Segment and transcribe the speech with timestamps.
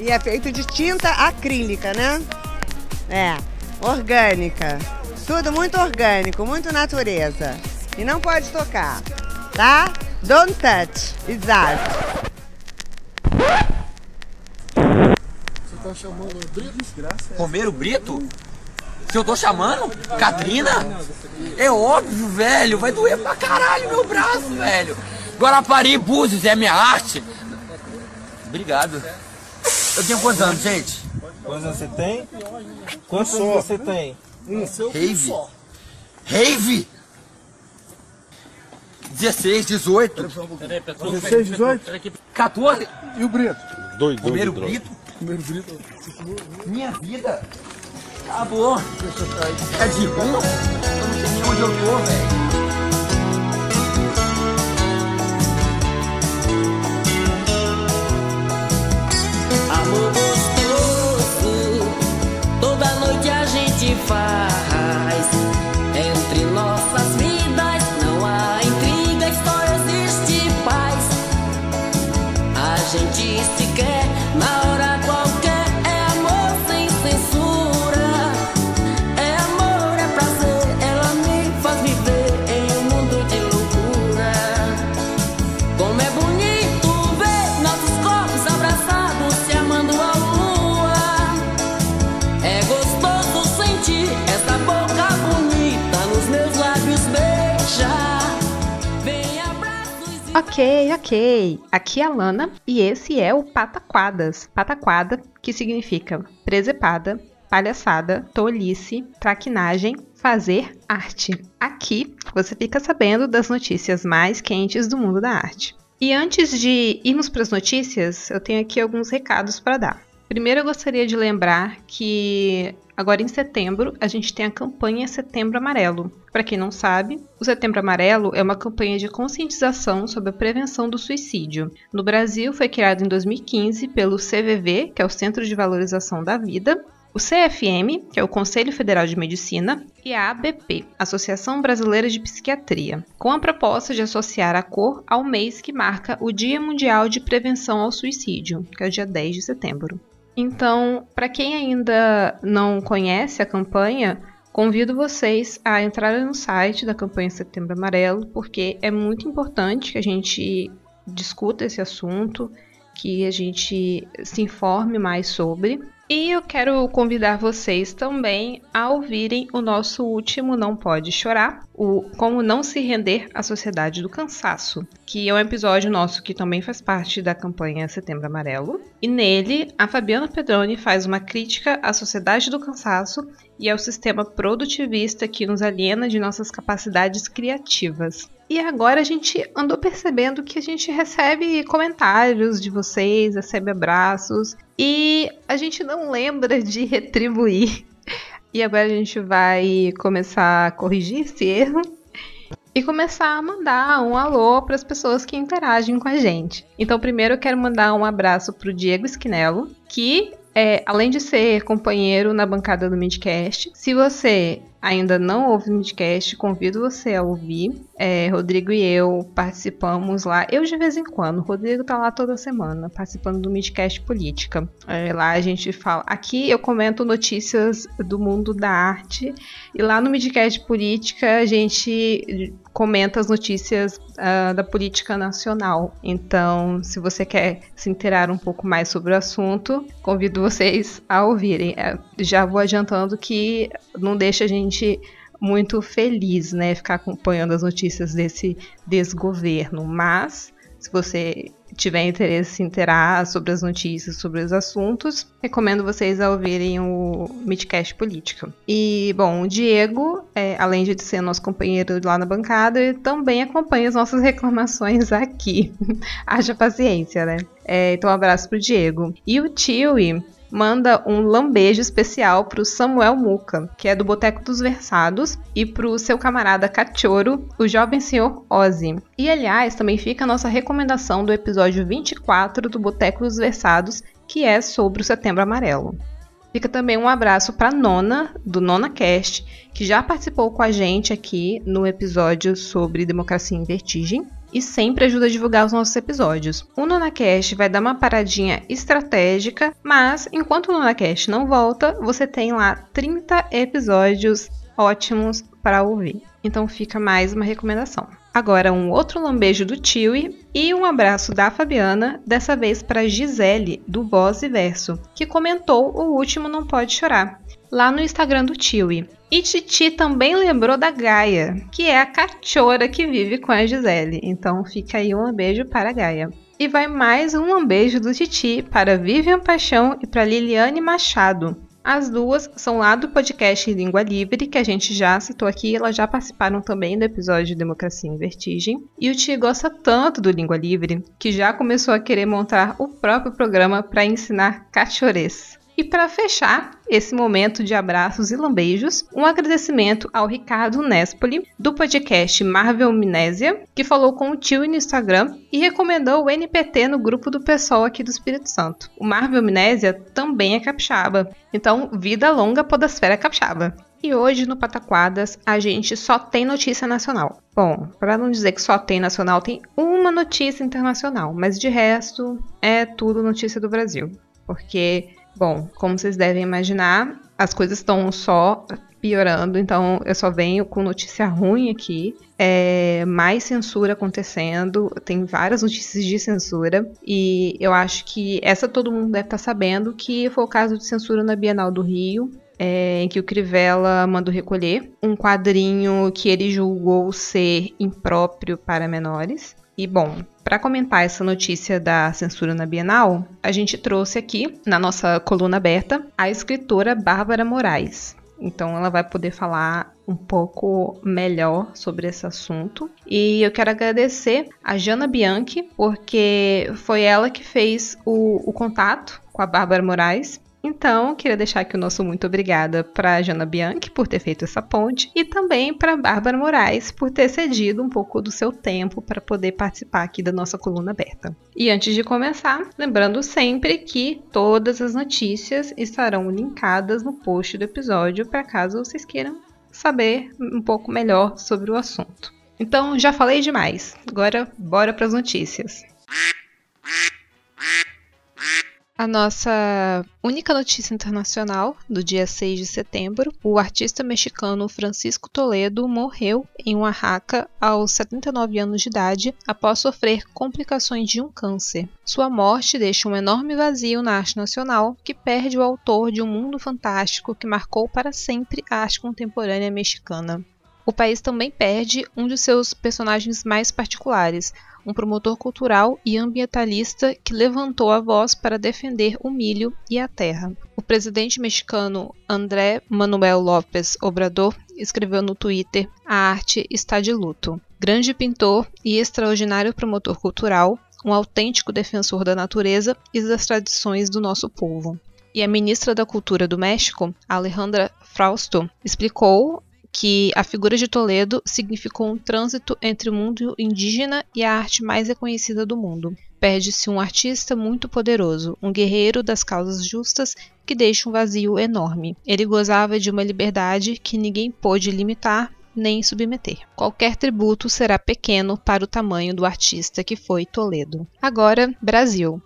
[0.00, 2.22] E é feito de tinta acrílica, né?
[3.10, 3.36] É,
[3.86, 4.78] orgânica.
[5.26, 7.54] Tudo muito orgânico, muito natureza.
[7.98, 9.02] E não pode tocar,
[9.52, 9.92] tá?
[10.22, 11.14] Don't touch.
[11.28, 11.90] Exato.
[14.74, 16.84] Você tá chamando o Brito?
[17.36, 18.26] Romero Brito?
[19.12, 19.94] Se eu tô chamando?
[20.18, 20.86] Katrina?
[21.58, 22.78] É óbvio, velho.
[22.78, 24.96] Vai doer pra caralho meu braço, velho.
[25.38, 27.22] Guarapari Búzios é minha arte.
[28.46, 29.02] Obrigado.
[29.96, 31.00] Eu tenho quantos anos, gente?
[31.44, 32.28] Quantos anos você tem?
[33.08, 34.16] Quantos anos você tem?
[34.92, 35.34] Rave?
[36.24, 36.88] Rave?
[39.10, 42.14] 16, 18, 16, 18?
[42.32, 42.88] 14.
[43.18, 43.56] E o Brito?
[43.98, 44.60] Dois, dois Romero de.
[44.60, 44.90] Brito?
[45.18, 45.80] Primeiro Brito.
[46.66, 47.42] Minha vida.
[48.30, 48.76] Acabou.
[48.76, 50.26] Tá de ruim?
[50.28, 52.49] Eu não sei nem onde eu tô, velho.
[59.90, 61.80] Amor gostoso,
[62.60, 65.49] toda noite a gente faz.
[100.40, 101.58] Ok, ok.
[101.70, 104.48] Aqui é a Lana e esse é o Pataquadas.
[104.54, 111.32] Pataquada, que significa presepada, palhaçada, tolice, traquinagem, fazer arte.
[111.60, 115.76] Aqui você fica sabendo das notícias mais quentes do mundo da arte.
[116.00, 120.02] E antes de irmos para as notícias, eu tenho aqui alguns recados para dar.
[120.26, 125.56] Primeiro, eu gostaria de lembrar que agora em setembro a gente tem a campanha Setembro
[125.56, 126.12] Amarelo.
[126.30, 130.88] Para quem não sabe, o Setembro Amarelo é uma campanha de conscientização sobre a prevenção
[130.88, 131.72] do suicídio.
[131.92, 136.36] No Brasil, foi criado em 2015 pelo CVV, que é o Centro de Valorização da
[136.36, 142.08] Vida, o CFM, que é o Conselho Federal de Medicina, e a ABP, Associação Brasileira
[142.08, 146.60] de Psiquiatria, com a proposta de associar a cor ao mês que marca o Dia
[146.60, 149.98] Mundial de Prevenção ao Suicídio, que é o dia 10 de setembro.
[150.40, 156.94] Então, para quem ainda não conhece a campanha, convido vocês a entrarem no site da
[156.94, 160.70] campanha Setembro Amarelo, porque é muito importante que a gente
[161.06, 162.50] discuta esse assunto,
[162.94, 165.78] que a gente se informe mais sobre.
[166.08, 172.02] E eu quero convidar vocês também a ouvirem o nosso último Não Pode Chorar, o
[172.18, 176.60] Como Não Se Render à Sociedade do Cansaço, que é um episódio nosso que também
[176.60, 178.82] faz parte da campanha Setembro Amarelo.
[179.00, 183.26] E nele, a Fabiana Pedroni faz uma crítica à sociedade do cansaço
[183.58, 188.28] e ao sistema produtivista que nos aliena de nossas capacidades criativas.
[188.50, 194.54] E agora a gente andou percebendo que a gente recebe comentários de vocês, recebe abraços
[194.78, 197.86] e a gente não lembra de retribuir.
[198.52, 201.82] E agora a gente vai começar a corrigir esse erro
[202.74, 206.66] e começar a mandar um alô para as pessoas que interagem com a gente.
[206.78, 211.20] Então, primeiro eu quero mandar um abraço para o Diego Esquinelo, que é, além de
[211.20, 217.14] ser companheiro na bancada do Midcast, se você ainda não ouve o Midcast, convido você
[217.14, 217.82] a ouvir.
[217.96, 222.10] É, Rodrigo e eu participamos lá, eu de vez em quando, o Rodrigo tá lá
[222.10, 224.68] toda semana, participando do Midcast Política.
[224.86, 226.02] É, lá a gente fala.
[226.06, 229.34] Aqui eu comento notícias do mundo da arte,
[229.74, 235.94] e lá no Midcast Política a gente comenta as notícias uh, da política nacional.
[236.02, 241.22] Então, se você quer se inteirar um pouco mais sobre o assunto, convido vocês a
[241.26, 241.74] ouvirem.
[241.76, 243.68] É, já vou adiantando que
[243.98, 244.98] não deixa a gente
[245.38, 252.54] muito feliz, né, ficar acompanhando as notícias desse desgoverno, mas se você tiver interesse em
[252.56, 258.52] se inteirar sobre as notícias, sobre os assuntos, recomendo vocês a ouvirem o Midcast Política.
[258.68, 263.42] E, bom, o Diego, é, além de ser nosso companheiro lá na bancada, ele também
[263.42, 265.72] acompanha as nossas reclamações aqui.
[266.26, 267.38] Haja paciência, né?
[267.64, 269.14] É, então, um abraço pro Diego.
[269.26, 274.60] E o Tiwi manda um lambejo especial pro Samuel Muca, que é do Boteco dos
[274.60, 278.96] Versados, e pro seu camarada Cachorro, o jovem senhor Ozzy.
[279.16, 284.44] E aliás, também fica a nossa recomendação do episódio 24 do Boteco dos Versados, que
[284.44, 285.96] é sobre o Setembro Amarelo.
[286.52, 291.12] Fica também um abraço para Nona, do Nona Cast, que já participou com a gente
[291.12, 296.66] aqui no episódio sobre democracia em vertigem e sempre ajuda a divulgar os nossos episódios.
[296.76, 302.52] O NonaCast vai dar uma paradinha estratégica, mas enquanto o NonaCast não volta, você tem
[302.52, 306.22] lá 30 episódios ótimos para ouvir.
[306.42, 308.19] Então fica mais uma recomendação.
[308.32, 313.82] Agora um outro lambejo do Tiwi e um abraço da Fabiana, dessa vez para Gisele,
[313.88, 317.40] do Voz e Verso, que comentou o último Não Pode Chorar,
[317.72, 319.08] lá no Instagram do Tiwi.
[319.30, 324.20] E Titi também lembrou da Gaia, que é a cachorra que vive com a Gisele.
[324.24, 326.30] Então fica aí um beijo para a Gaia.
[326.58, 331.56] E vai mais um beijo do Titi para Vivian Paixão e para Liliane Machado,
[331.92, 335.96] as duas são lá do podcast Língua Livre, que a gente já citou aqui, elas
[335.96, 338.84] já participaram também do episódio de Democracia em Vertigem.
[338.96, 342.86] E o Ti gosta tanto do Língua Livre que já começou a querer montar o
[342.86, 345.59] próprio programa para ensinar cachorês.
[345.76, 351.72] E para fechar esse momento de abraços e lambejos, um agradecimento ao Ricardo Nespoli, do
[351.74, 356.98] podcast Marvel Amnésia, que falou com o tio no Instagram e recomendou o NPT no
[356.98, 358.90] grupo do pessoal aqui do Espírito Santo.
[358.98, 363.74] O Marvel Amnésia também é capixaba, então vida longa podosfera capixaba.
[364.02, 367.38] E hoje no Pataquadas a gente só tem notícia nacional.
[367.54, 372.38] Bom, para não dizer que só tem nacional, tem uma notícia internacional, mas de resto
[372.62, 374.10] é tudo notícia do Brasil.
[374.46, 378.66] Porque Bom, como vocês devem imaginar, as coisas estão só
[379.00, 382.14] piorando, então eu só venho com notícia ruim aqui.
[382.38, 388.92] É, mais censura acontecendo, tem várias notícias de censura, e eu acho que essa todo
[388.92, 392.30] mundo deve estar sabendo que foi o caso de censura na Bienal do Rio.
[392.62, 398.86] É, em que o Crivella mandou recolher um quadrinho que ele julgou ser impróprio para
[398.86, 399.56] menores.
[399.78, 404.78] E bom, para comentar essa notícia da censura na Bienal, a gente trouxe aqui, na
[404.78, 408.14] nossa coluna aberta, a escritora Bárbara Moraes.
[408.38, 412.90] Então ela vai poder falar um pouco melhor sobre esse assunto.
[413.06, 419.22] E eu quero agradecer a Jana Bianchi, porque foi ela que fez o, o contato
[419.32, 423.90] com a Bárbara Moraes então, queria deixar aqui o nosso muito obrigada para Jana Bianchi
[423.90, 428.20] por ter feito essa ponte e também para Bárbara Moraes por ter cedido um pouco
[428.20, 431.34] do seu tempo para poder participar aqui da nossa coluna aberta.
[431.56, 437.64] E antes de começar, lembrando sempre que todas as notícias estarão linkadas no post do
[437.64, 439.40] episódio para caso vocês queiram
[439.72, 442.32] saber um pouco melhor sobre o assunto.
[442.58, 443.96] Então, já falei demais.
[444.06, 445.82] Agora, bora para as notícias.
[449.00, 455.88] A nossa única notícia internacional do dia 6 de setembro: o artista mexicano Francisco Toledo
[455.88, 461.88] morreu em Oaxaca aos 79 anos de idade após sofrer complicações de um câncer.
[462.04, 466.26] Sua morte deixa um enorme vazio na arte nacional que perde o autor de um
[466.26, 470.44] mundo fantástico que marcou para sempre a arte contemporânea mexicana.
[470.84, 474.52] O país também perde um de seus personagens mais particulares,
[474.86, 480.08] um promotor cultural e ambientalista que levantou a voz para defender o milho e a
[480.08, 480.52] terra.
[480.76, 487.60] O presidente mexicano André Manuel López Obrador escreveu no Twitter: A arte está de luto.
[487.78, 494.20] Grande pintor e extraordinário promotor cultural, um autêntico defensor da natureza e das tradições do
[494.20, 494.98] nosso povo.
[495.34, 501.42] E a ministra da Cultura do México, Alejandra Frausto, explicou que a figura de Toledo
[501.44, 506.16] significou um trânsito entre o mundo indígena e a arte mais reconhecida do mundo.
[506.38, 512.16] Perde-se um artista muito poderoso, um guerreiro das causas justas que deixa um vazio enorme.
[512.26, 516.58] Ele gozava de uma liberdade que ninguém pôde limitar nem submeter.
[516.74, 521.06] Qualquer tributo será pequeno para o tamanho do artista que foi Toledo.
[521.20, 522.42] Agora, Brasil.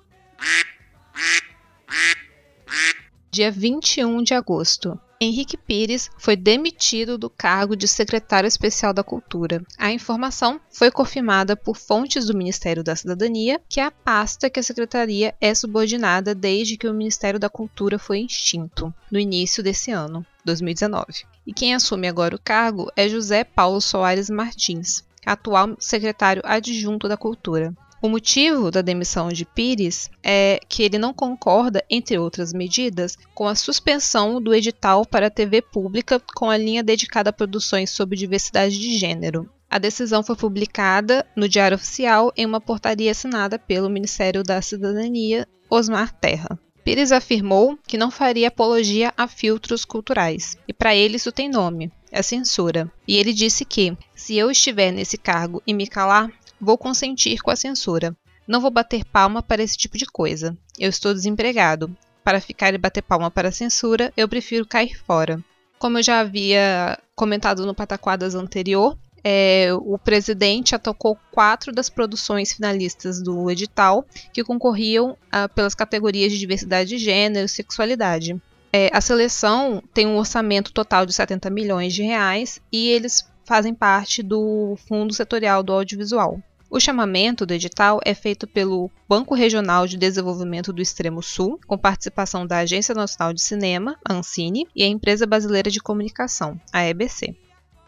[3.35, 4.97] Dia 21 de agosto.
[5.21, 9.61] Henrique Pires foi demitido do cargo de secretário especial da Cultura.
[9.77, 14.61] A informação foi confirmada por fontes do Ministério da Cidadania, que é a pasta que
[14.61, 19.91] a secretaria é subordinada desde que o Ministério da Cultura foi extinto, no início desse
[19.91, 21.25] ano, 2019.
[21.45, 27.17] E quem assume agora o cargo é José Paulo Soares Martins, atual secretário adjunto da
[27.17, 27.75] Cultura.
[28.05, 33.49] O motivo da demissão de Pires é que ele não concorda, entre outras medidas, com
[33.49, 38.19] a suspensão do edital para a TV pública com a linha dedicada a produções sobre
[38.19, 39.49] diversidade de gênero.
[39.71, 45.49] A decisão foi publicada no Diário Oficial em uma portaria assinada pelo Ministério da Cidadania,
[45.71, 46.59] Osmar Terra.
[46.85, 51.91] Pires afirmou que não faria apologia a filtros culturais, e para ele isso tem nome,
[52.13, 52.93] é censura.
[53.09, 56.31] E ele disse que, se eu estiver nesse cargo e me calar,
[56.65, 58.17] Vou consentir com a censura.
[58.49, 60.57] Não vou bater palma para esse tipo de coisa.
[60.79, 61.95] Eu estou desempregado.
[62.25, 65.45] para ficar e bater palma para a censura, eu prefiro cair fora.
[65.79, 72.51] Como eu já havia comentado no Pataquadas anterior, é, o presidente atacou quatro das produções
[72.55, 78.41] finalistas do edital que concorriam a, pelas categorias de diversidade de gênero e sexualidade.
[78.73, 83.75] É, a seleção tem um orçamento total de 70 milhões de reais e eles fazem
[83.75, 86.41] parte do Fundo Setorial do Audiovisual.
[86.75, 91.79] O chamamento do edital é feito pelo Banco Regional de Desenvolvimento do Extremo Sul, com
[91.79, 96.85] participação da Agência Nacional de Cinema, a Ancine, e a Empresa Brasileira de Comunicação, a
[96.85, 97.37] EBC.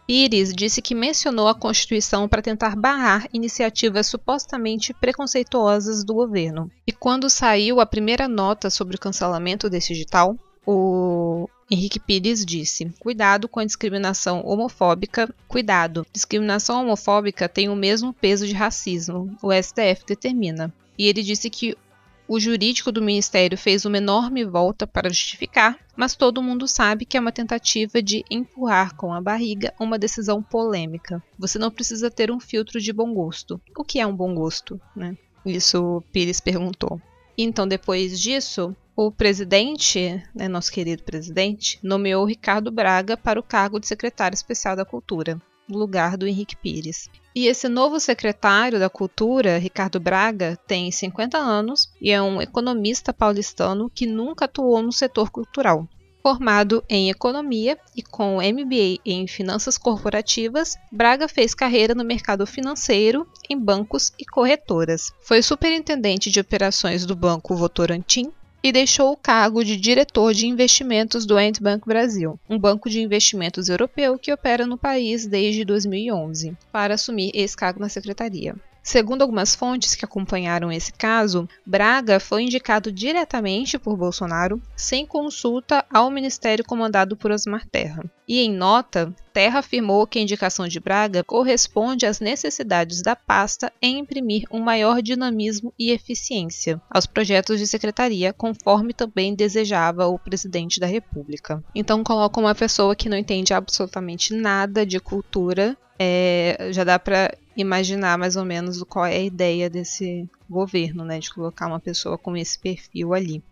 [0.06, 6.70] Pires disse que mencionou a Constituição para tentar barrar iniciativas supostamente preconceituosas do governo.
[6.86, 12.92] E quando saiu a primeira nota sobre o cancelamento desse edital, o Henrique Pires disse:
[13.00, 15.32] Cuidado com a discriminação homofóbica.
[15.48, 20.72] Cuidado, discriminação homofóbica tem o mesmo peso de racismo, o STF determina.
[20.98, 21.76] E ele disse que
[22.28, 27.16] o jurídico do ministério fez uma enorme volta para justificar, mas todo mundo sabe que
[27.16, 31.22] é uma tentativa de empurrar com a barriga uma decisão polêmica.
[31.38, 33.60] Você não precisa ter um filtro de bom gosto.
[33.76, 34.80] O que é um bom gosto?
[34.94, 35.16] Né?
[35.44, 37.00] Isso Pires perguntou.
[37.38, 43.78] Então, depois disso, o presidente, né, nosso querido presidente, nomeou Ricardo Braga para o cargo
[43.78, 47.10] de secretário especial da Cultura no lugar do Henrique Pires.
[47.34, 53.12] E esse novo secretário da Cultura, Ricardo Braga, tem 50 anos e é um economista
[53.12, 55.86] paulistano que nunca atuou no setor cultural.
[56.26, 63.28] Formado em economia e com MBA em finanças corporativas, Braga fez carreira no mercado financeiro,
[63.48, 65.12] em bancos e corretoras.
[65.20, 71.24] Foi superintendente de operações do Banco Votorantim e deixou o cargo de diretor de investimentos
[71.24, 76.94] do Bank Brasil, um banco de investimentos europeu que opera no país desde 2011, para
[76.94, 78.56] assumir esse cargo na secretaria.
[78.86, 85.84] Segundo algumas fontes que acompanharam esse caso, Braga foi indicado diretamente por Bolsonaro, sem consulta
[85.92, 88.04] ao ministério comandado por Osmar Terra.
[88.28, 93.72] E em nota, Terra afirmou que a indicação de Braga corresponde às necessidades da pasta
[93.82, 100.16] em imprimir um maior dinamismo e eficiência aos projetos de secretaria, conforme também desejava o
[100.16, 101.60] presidente da República.
[101.74, 107.34] Então coloca uma pessoa que não entende absolutamente nada de cultura é, já dá para
[107.56, 112.18] imaginar mais ou menos qual é a ideia desse governo, né, de colocar uma pessoa
[112.18, 113.42] com esse perfil ali.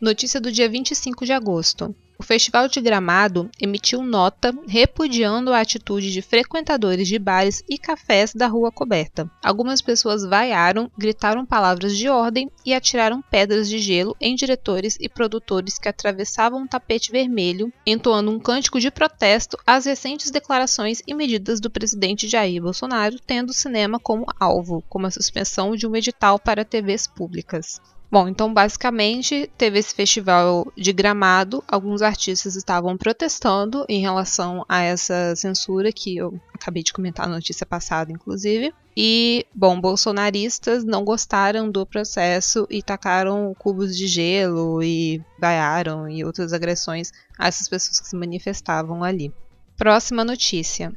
[0.00, 1.94] Notícia do dia 25 de agosto.
[2.24, 8.32] O Festival de Gramado emitiu nota repudiando a atitude de frequentadores de bares e cafés
[8.32, 9.30] da rua coberta.
[9.42, 15.06] Algumas pessoas vaiaram, gritaram palavras de ordem e atiraram pedras de gelo em diretores e
[15.06, 21.12] produtores que atravessavam um tapete vermelho, entoando um cântico de protesto às recentes declarações e
[21.12, 25.94] medidas do presidente Jair Bolsonaro, tendo o cinema como alvo, como a suspensão de um
[25.94, 27.82] edital para TVs públicas.
[28.14, 31.64] Bom, então basicamente teve esse festival de gramado.
[31.66, 37.34] Alguns artistas estavam protestando em relação a essa censura que eu acabei de comentar na
[37.34, 38.72] notícia passada, inclusive.
[38.96, 46.24] E, bom, bolsonaristas não gostaram do processo e tacaram cubos de gelo e vaiaram e
[46.24, 49.34] outras agressões a essas pessoas que se manifestavam ali.
[49.76, 50.92] Próxima notícia.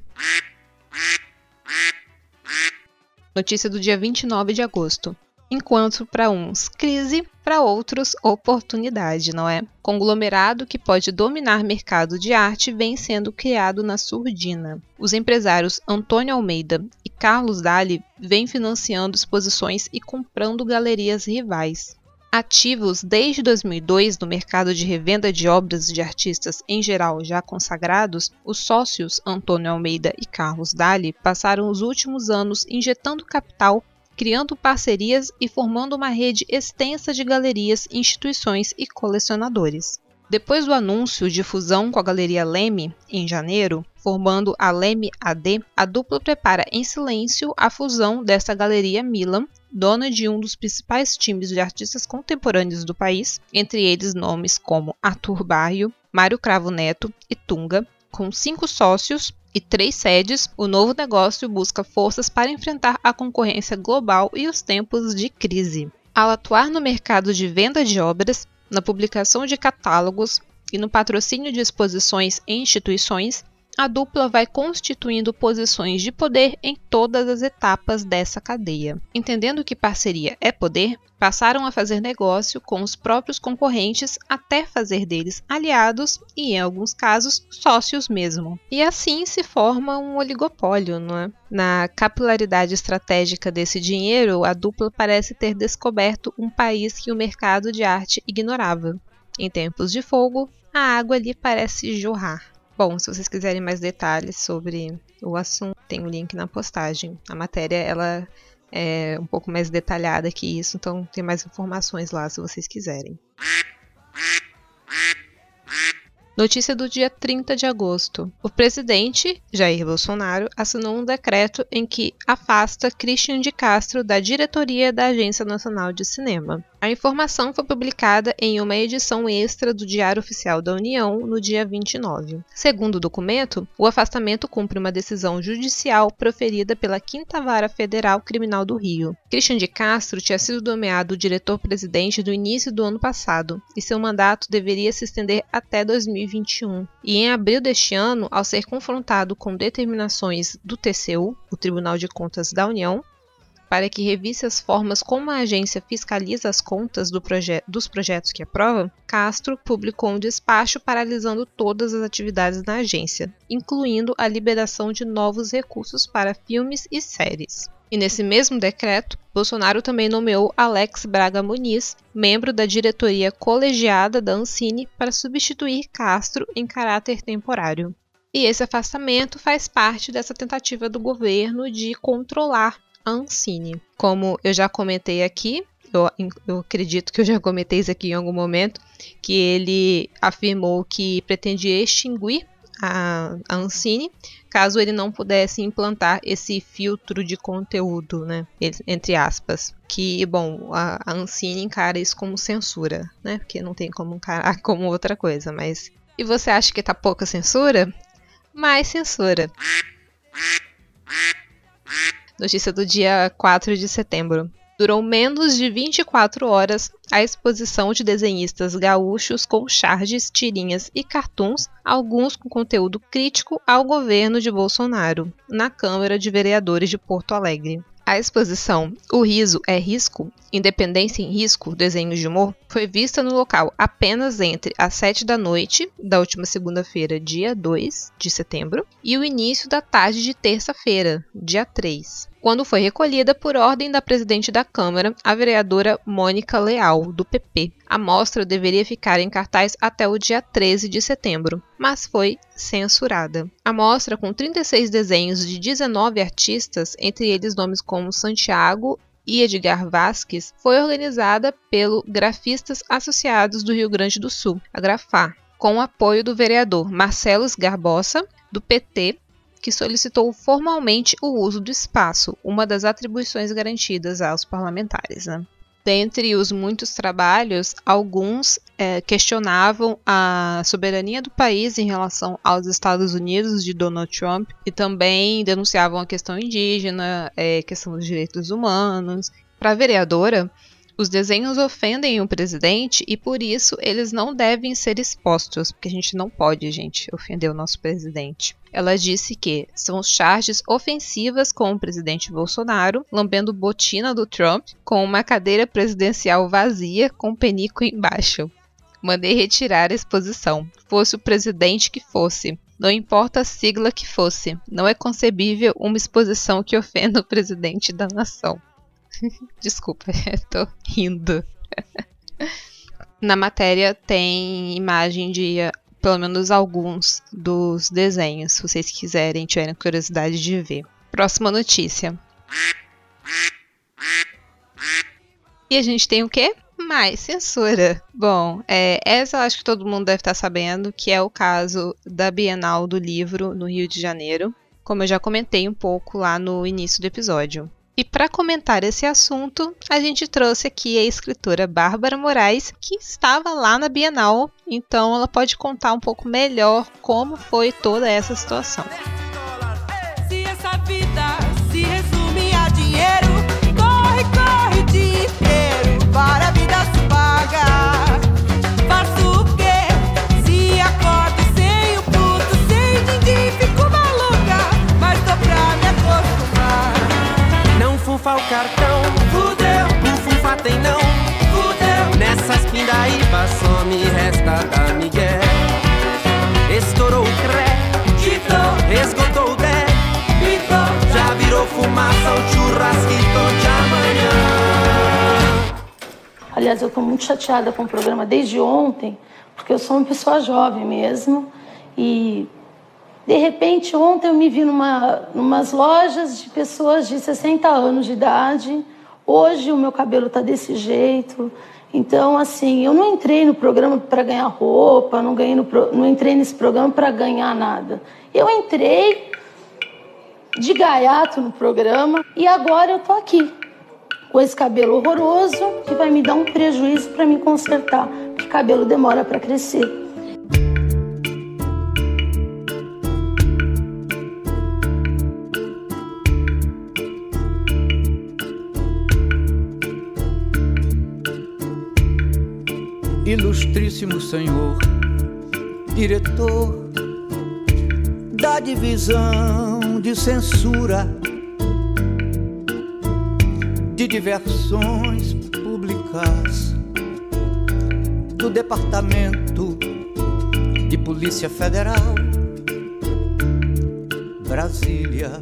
[3.36, 5.17] Notícia do dia 29 de agosto
[5.50, 9.62] enquanto para uns crise, para outros oportunidade, não é?
[9.82, 14.82] Conglomerado que pode dominar mercado de arte vem sendo criado na surdina.
[15.00, 21.96] Os empresários Antônio Almeida e Carlos Dali vêm financiando exposições e comprando galerias rivais.
[22.30, 28.34] Ativos desde 2002 no mercado de revenda de obras de artistas em geral já consagrados,
[28.44, 33.82] os sócios Antônio Almeida e Carlos Dali passaram os últimos anos injetando capital
[34.17, 40.00] criando parcerias e formando uma rede extensa de galerias, instituições e colecionadores.
[40.29, 45.63] Depois do anúncio de fusão com a Galeria Leme, em janeiro, formando a Leme AD,
[45.75, 51.15] a dupla prepara em silêncio a fusão desta Galeria Milan, dona de um dos principais
[51.15, 57.13] times de artistas contemporâneos do país, entre eles nomes como Arthur Barrio, Mário Cravo Neto
[57.29, 63.00] e Tunga, com cinco sócios e três sedes, o novo negócio busca forças para enfrentar
[63.04, 65.92] a concorrência global e os tempos de crise.
[66.13, 71.51] Ao atuar no mercado de venda de obras, na publicação de catálogos e no patrocínio
[71.51, 73.44] de exposições em instituições,
[73.77, 79.00] a dupla vai constituindo posições de poder em todas as etapas dessa cadeia.
[79.13, 85.05] Entendendo que parceria é poder, passaram a fazer negócio com os próprios concorrentes até fazer
[85.05, 88.60] deles aliados e, em alguns casos, sócios mesmo.
[88.72, 91.31] E assim se forma um oligopólio, não é?
[91.50, 97.72] Na capilaridade estratégica desse dinheiro, a dupla parece ter descoberto um país que o mercado
[97.72, 99.00] de arte ignorava.
[99.38, 102.56] Em tempos de fogo, a água lhe parece jorrar.
[102.77, 107.17] Bom, se vocês quiserem mais detalhes sobre o assunto, tem o um link na postagem.
[107.27, 108.27] A matéria ela
[108.72, 113.17] é um pouco mais detalhada que isso, então tem mais informações lá se vocês quiserem.
[116.38, 118.31] Notícia do dia 30 de agosto.
[118.43, 124.93] O presidente, Jair Bolsonaro, assinou um decreto em que afasta Christian de Castro da diretoria
[124.93, 126.63] da Agência Nacional de Cinema.
[126.79, 131.65] A informação foi publicada em uma edição extra do Diário Oficial da União no dia
[131.65, 132.41] 29.
[132.53, 138.63] Segundo o documento, o afastamento cumpre uma decisão judicial proferida pela Quinta Vara Federal Criminal
[138.63, 139.17] do Rio.
[139.27, 144.48] Christian de Castro tinha sido nomeado diretor-presidente do início do ano passado e seu mandato
[144.48, 146.88] deveria se estender até 2021.
[147.03, 152.07] E em abril deste ano, ao ser confrontado com determinações do TCU, o Tribunal de
[152.07, 153.03] Contas da União,
[153.69, 158.31] para que revisse as formas como a agência fiscaliza as contas do proje dos projetos
[158.31, 164.91] que aprova, Castro publicou um despacho paralisando todas as atividades na agência, incluindo a liberação
[164.91, 167.69] de novos recursos para filmes e séries.
[167.89, 174.33] E nesse mesmo decreto, Bolsonaro também nomeou Alex Braga Muniz, membro da diretoria colegiada da
[174.33, 177.95] Ancine, para substituir Castro em caráter temporário.
[178.33, 182.77] E esse afastamento faz parte dessa tentativa do governo de controlar
[183.11, 183.81] Ancine.
[183.97, 186.09] Como eu já comentei aqui, eu,
[186.47, 188.81] eu, acredito que eu já comentei isso aqui em algum momento,
[189.21, 192.45] que ele afirmou que pretendia extinguir
[192.81, 194.11] a, a Ancine
[194.49, 198.47] caso ele não pudesse implantar esse filtro de conteúdo, né?
[198.85, 199.73] Entre aspas.
[199.87, 203.37] Que, bom, a, a Ancine encara isso como censura, né?
[203.39, 205.91] Porque não tem como encarar como outra coisa, mas.
[206.17, 207.93] E você acha que tá pouca censura?
[208.53, 209.51] Mais censura.
[212.39, 214.51] Notícia do dia 4 de setembro.
[214.77, 221.67] Durou menos de 24 horas a exposição de desenhistas gaúchos com charges, tirinhas e cartoons,
[221.84, 227.84] alguns com conteúdo crítico ao governo de Bolsonaro, na Câmara de Vereadores de Porto Alegre.
[228.06, 233.33] A exposição O Riso é Risco, Independência em Risco, Desenhos de Humor, foi vista no
[233.33, 239.18] local apenas entre as 7 da noite da última segunda-feira, dia 2 de setembro, e
[239.18, 244.53] o início da tarde de terça-feira, dia 3 quando foi recolhida por ordem da presidente
[244.53, 247.74] da Câmara, a vereadora Mônica Leal, do PP.
[247.86, 253.51] A mostra deveria ficar em cartaz até o dia 13 de setembro, mas foi censurada.
[253.66, 259.90] A mostra, com 36 desenhos de 19 artistas, entre eles nomes como Santiago e Edgar
[259.90, 265.81] Vasques, foi organizada pelo Grafistas Associados do Rio Grande do Sul, a Grafar, com o
[265.81, 269.20] apoio do vereador Marcelo Garbosa, do PT,
[269.61, 275.25] que solicitou formalmente o uso do espaço, uma das atribuições garantidas aos parlamentares.
[275.25, 275.46] Né?
[275.87, 283.13] Dentre os muitos trabalhos, alguns é, questionavam a soberania do país em relação aos Estados
[283.13, 289.31] Unidos de Donald Trump e também denunciavam a questão indígena, é, questão dos direitos humanos.
[289.57, 290.51] Para a vereadora,
[290.98, 295.92] os desenhos ofendem o presidente e por isso eles não devem ser expostos, porque a
[295.92, 298.57] gente não pode, gente, ofender o nosso presidente.
[298.74, 305.03] Ela disse que são charges ofensivas com o presidente Bolsonaro, lambendo botina do Trump, com
[305.03, 308.50] uma cadeira presidencial vazia com penico embaixo.
[309.00, 312.57] Mandei retirar a exposição, fosse o presidente que fosse.
[312.79, 317.94] Não importa a sigla que fosse, não é concebível uma exposição que ofenda o presidente
[317.94, 318.60] da nação.
[319.61, 320.11] Desculpa,
[320.50, 321.43] tô rindo.
[323.22, 325.57] Na matéria tem imagem de
[326.01, 330.85] pelo menos alguns dos desenhos, se vocês quiserem, tiverem curiosidade de ver.
[331.11, 332.17] Próxima notícia.
[335.70, 336.55] E a gente tem o quê?
[336.77, 338.01] Mais censura.
[338.13, 341.96] Bom, é, essa eu acho que todo mundo deve estar sabendo, que é o caso
[342.05, 346.39] da Bienal do Livro no Rio de Janeiro, como eu já comentei um pouco lá
[346.39, 347.70] no início do episódio.
[348.00, 353.50] E para comentar esse assunto, a gente trouxe aqui a escritora Bárbara Moraes, que estava
[353.53, 358.86] lá na Bienal, então ela pode contar um pouco melhor como foi toda essa situação.
[360.29, 361.47] Se essa vida
[378.27, 379.01] bufa o cartão.
[379.31, 381.00] Fudeu, bufunfa tem não.
[381.51, 385.42] Fudeu, nessas pindaíbas só me resta da Miguel.
[386.75, 388.55] Estourou o crédito,
[388.92, 390.79] esgotou o débito.
[391.13, 394.35] Já virou fumaça o churrasquito de amanhã.
[396.55, 399.18] Aliás, eu estou muito chateada com o programa desde ontem,
[399.55, 401.51] porque eu sou uma pessoa jovem mesmo.
[401.98, 402.48] E,
[403.27, 408.13] de repente, ontem eu me vi numa numas lojas de pessoas de 60 anos de
[408.13, 408.85] idade.
[409.25, 411.51] Hoje o meu cabelo está desse jeito.
[411.94, 416.35] Então, assim, eu não entrei no programa para ganhar roupa, não, ganhei no não entrei
[416.35, 418.01] nesse programa para ganhar nada.
[418.33, 419.29] Eu entrei
[420.57, 423.53] de gaiato no programa e agora eu tô aqui
[424.31, 428.85] com esse cabelo horroroso que vai me dar um prejuízo para me consertar, porque cabelo
[428.85, 430.06] demora para crescer.
[443.27, 444.77] Ilustríssimo senhor,
[445.94, 446.90] diretor
[448.31, 451.05] da divisão de censura
[453.98, 456.74] de diversões públicas
[458.37, 459.77] do Departamento
[460.87, 462.16] de Polícia Federal,
[464.48, 465.33] Brasília.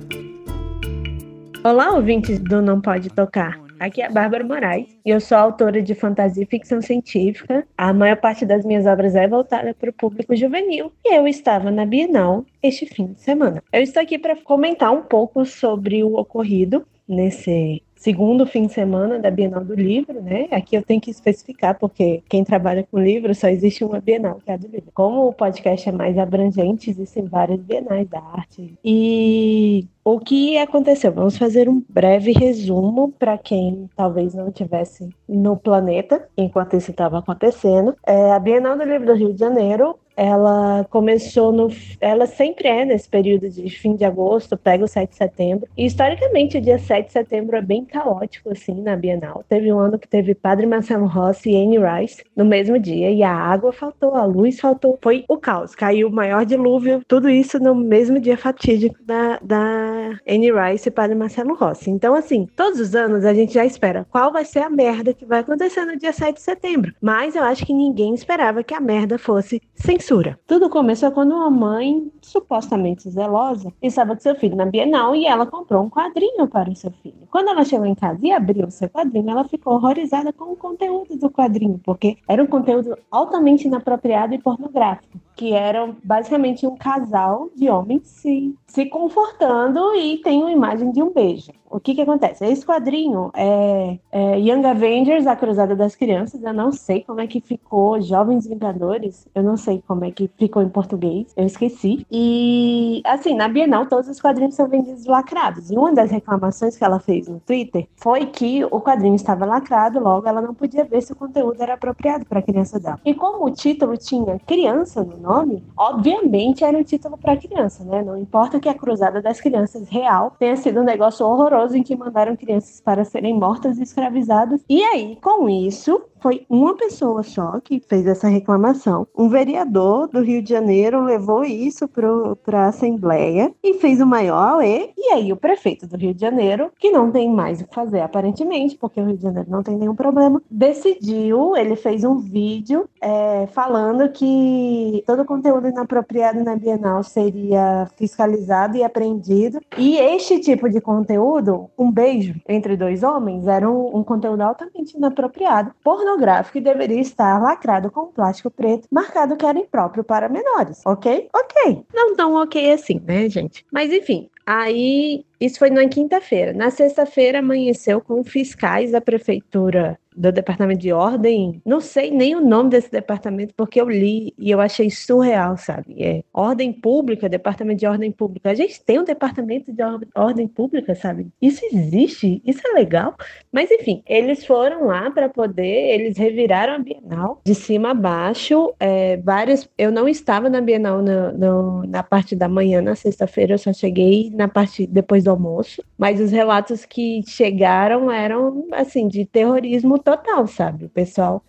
[1.63, 3.64] Olá, ouvintes do Não Pode Tocar.
[3.79, 7.67] Aqui é a Bárbara Moraes e eu sou autora de fantasia e ficção científica.
[7.77, 11.69] A maior parte das minhas obras é voltada para o público juvenil e eu estava
[11.69, 13.61] na Bienal este fim de semana.
[13.71, 19.19] Eu estou aqui para comentar um pouco sobre o ocorrido nesse segundo fim de semana
[19.19, 20.47] da Bienal do Livro, né?
[20.51, 24.51] Aqui eu tenho que especificar, porque quem trabalha com livro só existe uma Bienal, que
[24.51, 24.91] é a do livro.
[24.93, 28.73] Como o podcast é mais abrangente, existem várias Bienais da arte.
[28.83, 31.11] E o que aconteceu?
[31.11, 37.17] Vamos fazer um breve resumo para quem talvez não estivesse no planeta enquanto isso estava
[37.17, 37.95] acontecendo.
[38.05, 41.67] É, a Bienal do Livro do Rio de Janeiro ela começou no.
[41.99, 45.67] Ela sempre é nesse período de fim de agosto, pega o 7 de setembro.
[45.77, 49.43] E historicamente, o dia 7 de setembro é bem caótico, assim, na Bienal.
[49.49, 53.23] Teve um ano que teve Padre Marcelo Rossi e Anne Rice no mesmo dia, e
[53.23, 54.97] a água faltou, a luz faltou.
[55.01, 55.75] Foi o caos.
[55.75, 59.94] Caiu o maior dilúvio, tudo isso no mesmo dia fatídico da, da
[60.27, 61.89] Anne Rice e Padre Marcelo Rossi.
[61.89, 65.25] Então, assim, todos os anos a gente já espera qual vai ser a merda que
[65.25, 66.93] vai acontecer no dia 7 de setembro.
[67.01, 70.39] Mas eu acho que ninguém esperava que a merda fosse censura.
[70.47, 75.45] Tudo começou quando uma mãe, supostamente zelosa, estava com seu filho na Bienal e ela
[75.45, 77.27] comprou um quadrinho para o seu filho.
[77.29, 80.55] Quando ela chegou em casa e abriu o seu quadrinho, ela ficou horrorizada com o
[80.55, 86.75] conteúdo do quadrinho, porque era um conteúdo altamente inapropriado e pornográfico, que era basicamente um
[86.75, 91.51] casal de homens se, se confortando e tem uma imagem de um beijo.
[91.69, 92.45] O que que acontece?
[92.45, 96.41] Esse quadrinho é, é Young Avengers, a Cruzada das Crianças.
[96.41, 99.27] Eu não sei como é que ficou Jovens Vingadores.
[99.35, 101.33] Eu não sei como é que ficou em português.
[101.35, 102.07] Eu esqueci.
[102.09, 105.69] E, assim, na Bienal, todos os quadrinhos são vendidos lacrados.
[105.69, 109.99] E uma das reclamações que ela fez no Twitter foi que o quadrinho estava lacrado,
[109.99, 113.01] logo ela não podia ver se o conteúdo era apropriado para a criança dela.
[113.03, 118.01] E como o título tinha criança no nome, obviamente era um título para criança, né?
[118.01, 121.95] Não importa que a Cruzada das Crianças real tenha sido um negócio horroroso em que
[121.95, 124.61] mandaram crianças para serem mortas e escravizadas.
[124.69, 129.07] E aí, com isso, foi uma pessoa só que fez essa reclamação.
[129.15, 134.63] Um vereador do Rio de Janeiro levou isso para a Assembleia e fez o maior
[134.63, 137.75] e e aí o prefeito do Rio de Janeiro, que não tem mais o que
[137.75, 142.17] fazer aparentemente, porque o Rio de Janeiro não tem nenhum problema, decidiu, ele fez um
[142.17, 149.59] vídeo é, falando que todo conteúdo inapropriado na Bienal seria fiscalizado e apreendido.
[149.77, 154.95] E este tipo de conteúdo, um beijo entre dois homens, era um, um conteúdo altamente
[154.95, 160.81] inapropriado, pornográfico e deveria estar lacrado com plástico preto, marcado que era impróprio para menores,
[160.85, 161.29] ok?
[161.33, 161.85] Ok.
[161.93, 163.65] Não tão ok assim, né, gente?
[163.71, 166.53] Mas enfim, aí isso foi na quinta-feira.
[166.53, 171.61] Na sexta-feira amanheceu com fiscais da prefeitura do departamento de ordem.
[171.65, 175.95] Não sei nem o nome desse departamento porque eu li e eu achei surreal, sabe?
[176.01, 178.51] É ordem pública, departamento de ordem pública.
[178.51, 181.27] A gente tem um departamento de or ordem pública, sabe?
[181.41, 183.15] Isso existe, isso é legal.
[183.51, 188.73] Mas enfim, eles foram lá para poder, eles reviraram a Bienal de cima a baixo.
[188.79, 193.57] É, várias, eu não estava na Bienal no, na parte da manhã, na sexta-feira, eu
[193.57, 195.83] só cheguei na parte depois do almoço.
[195.97, 200.85] Mas os relatos que chegaram eram assim de terrorismo total, sabe?
[200.85, 201.43] O pessoal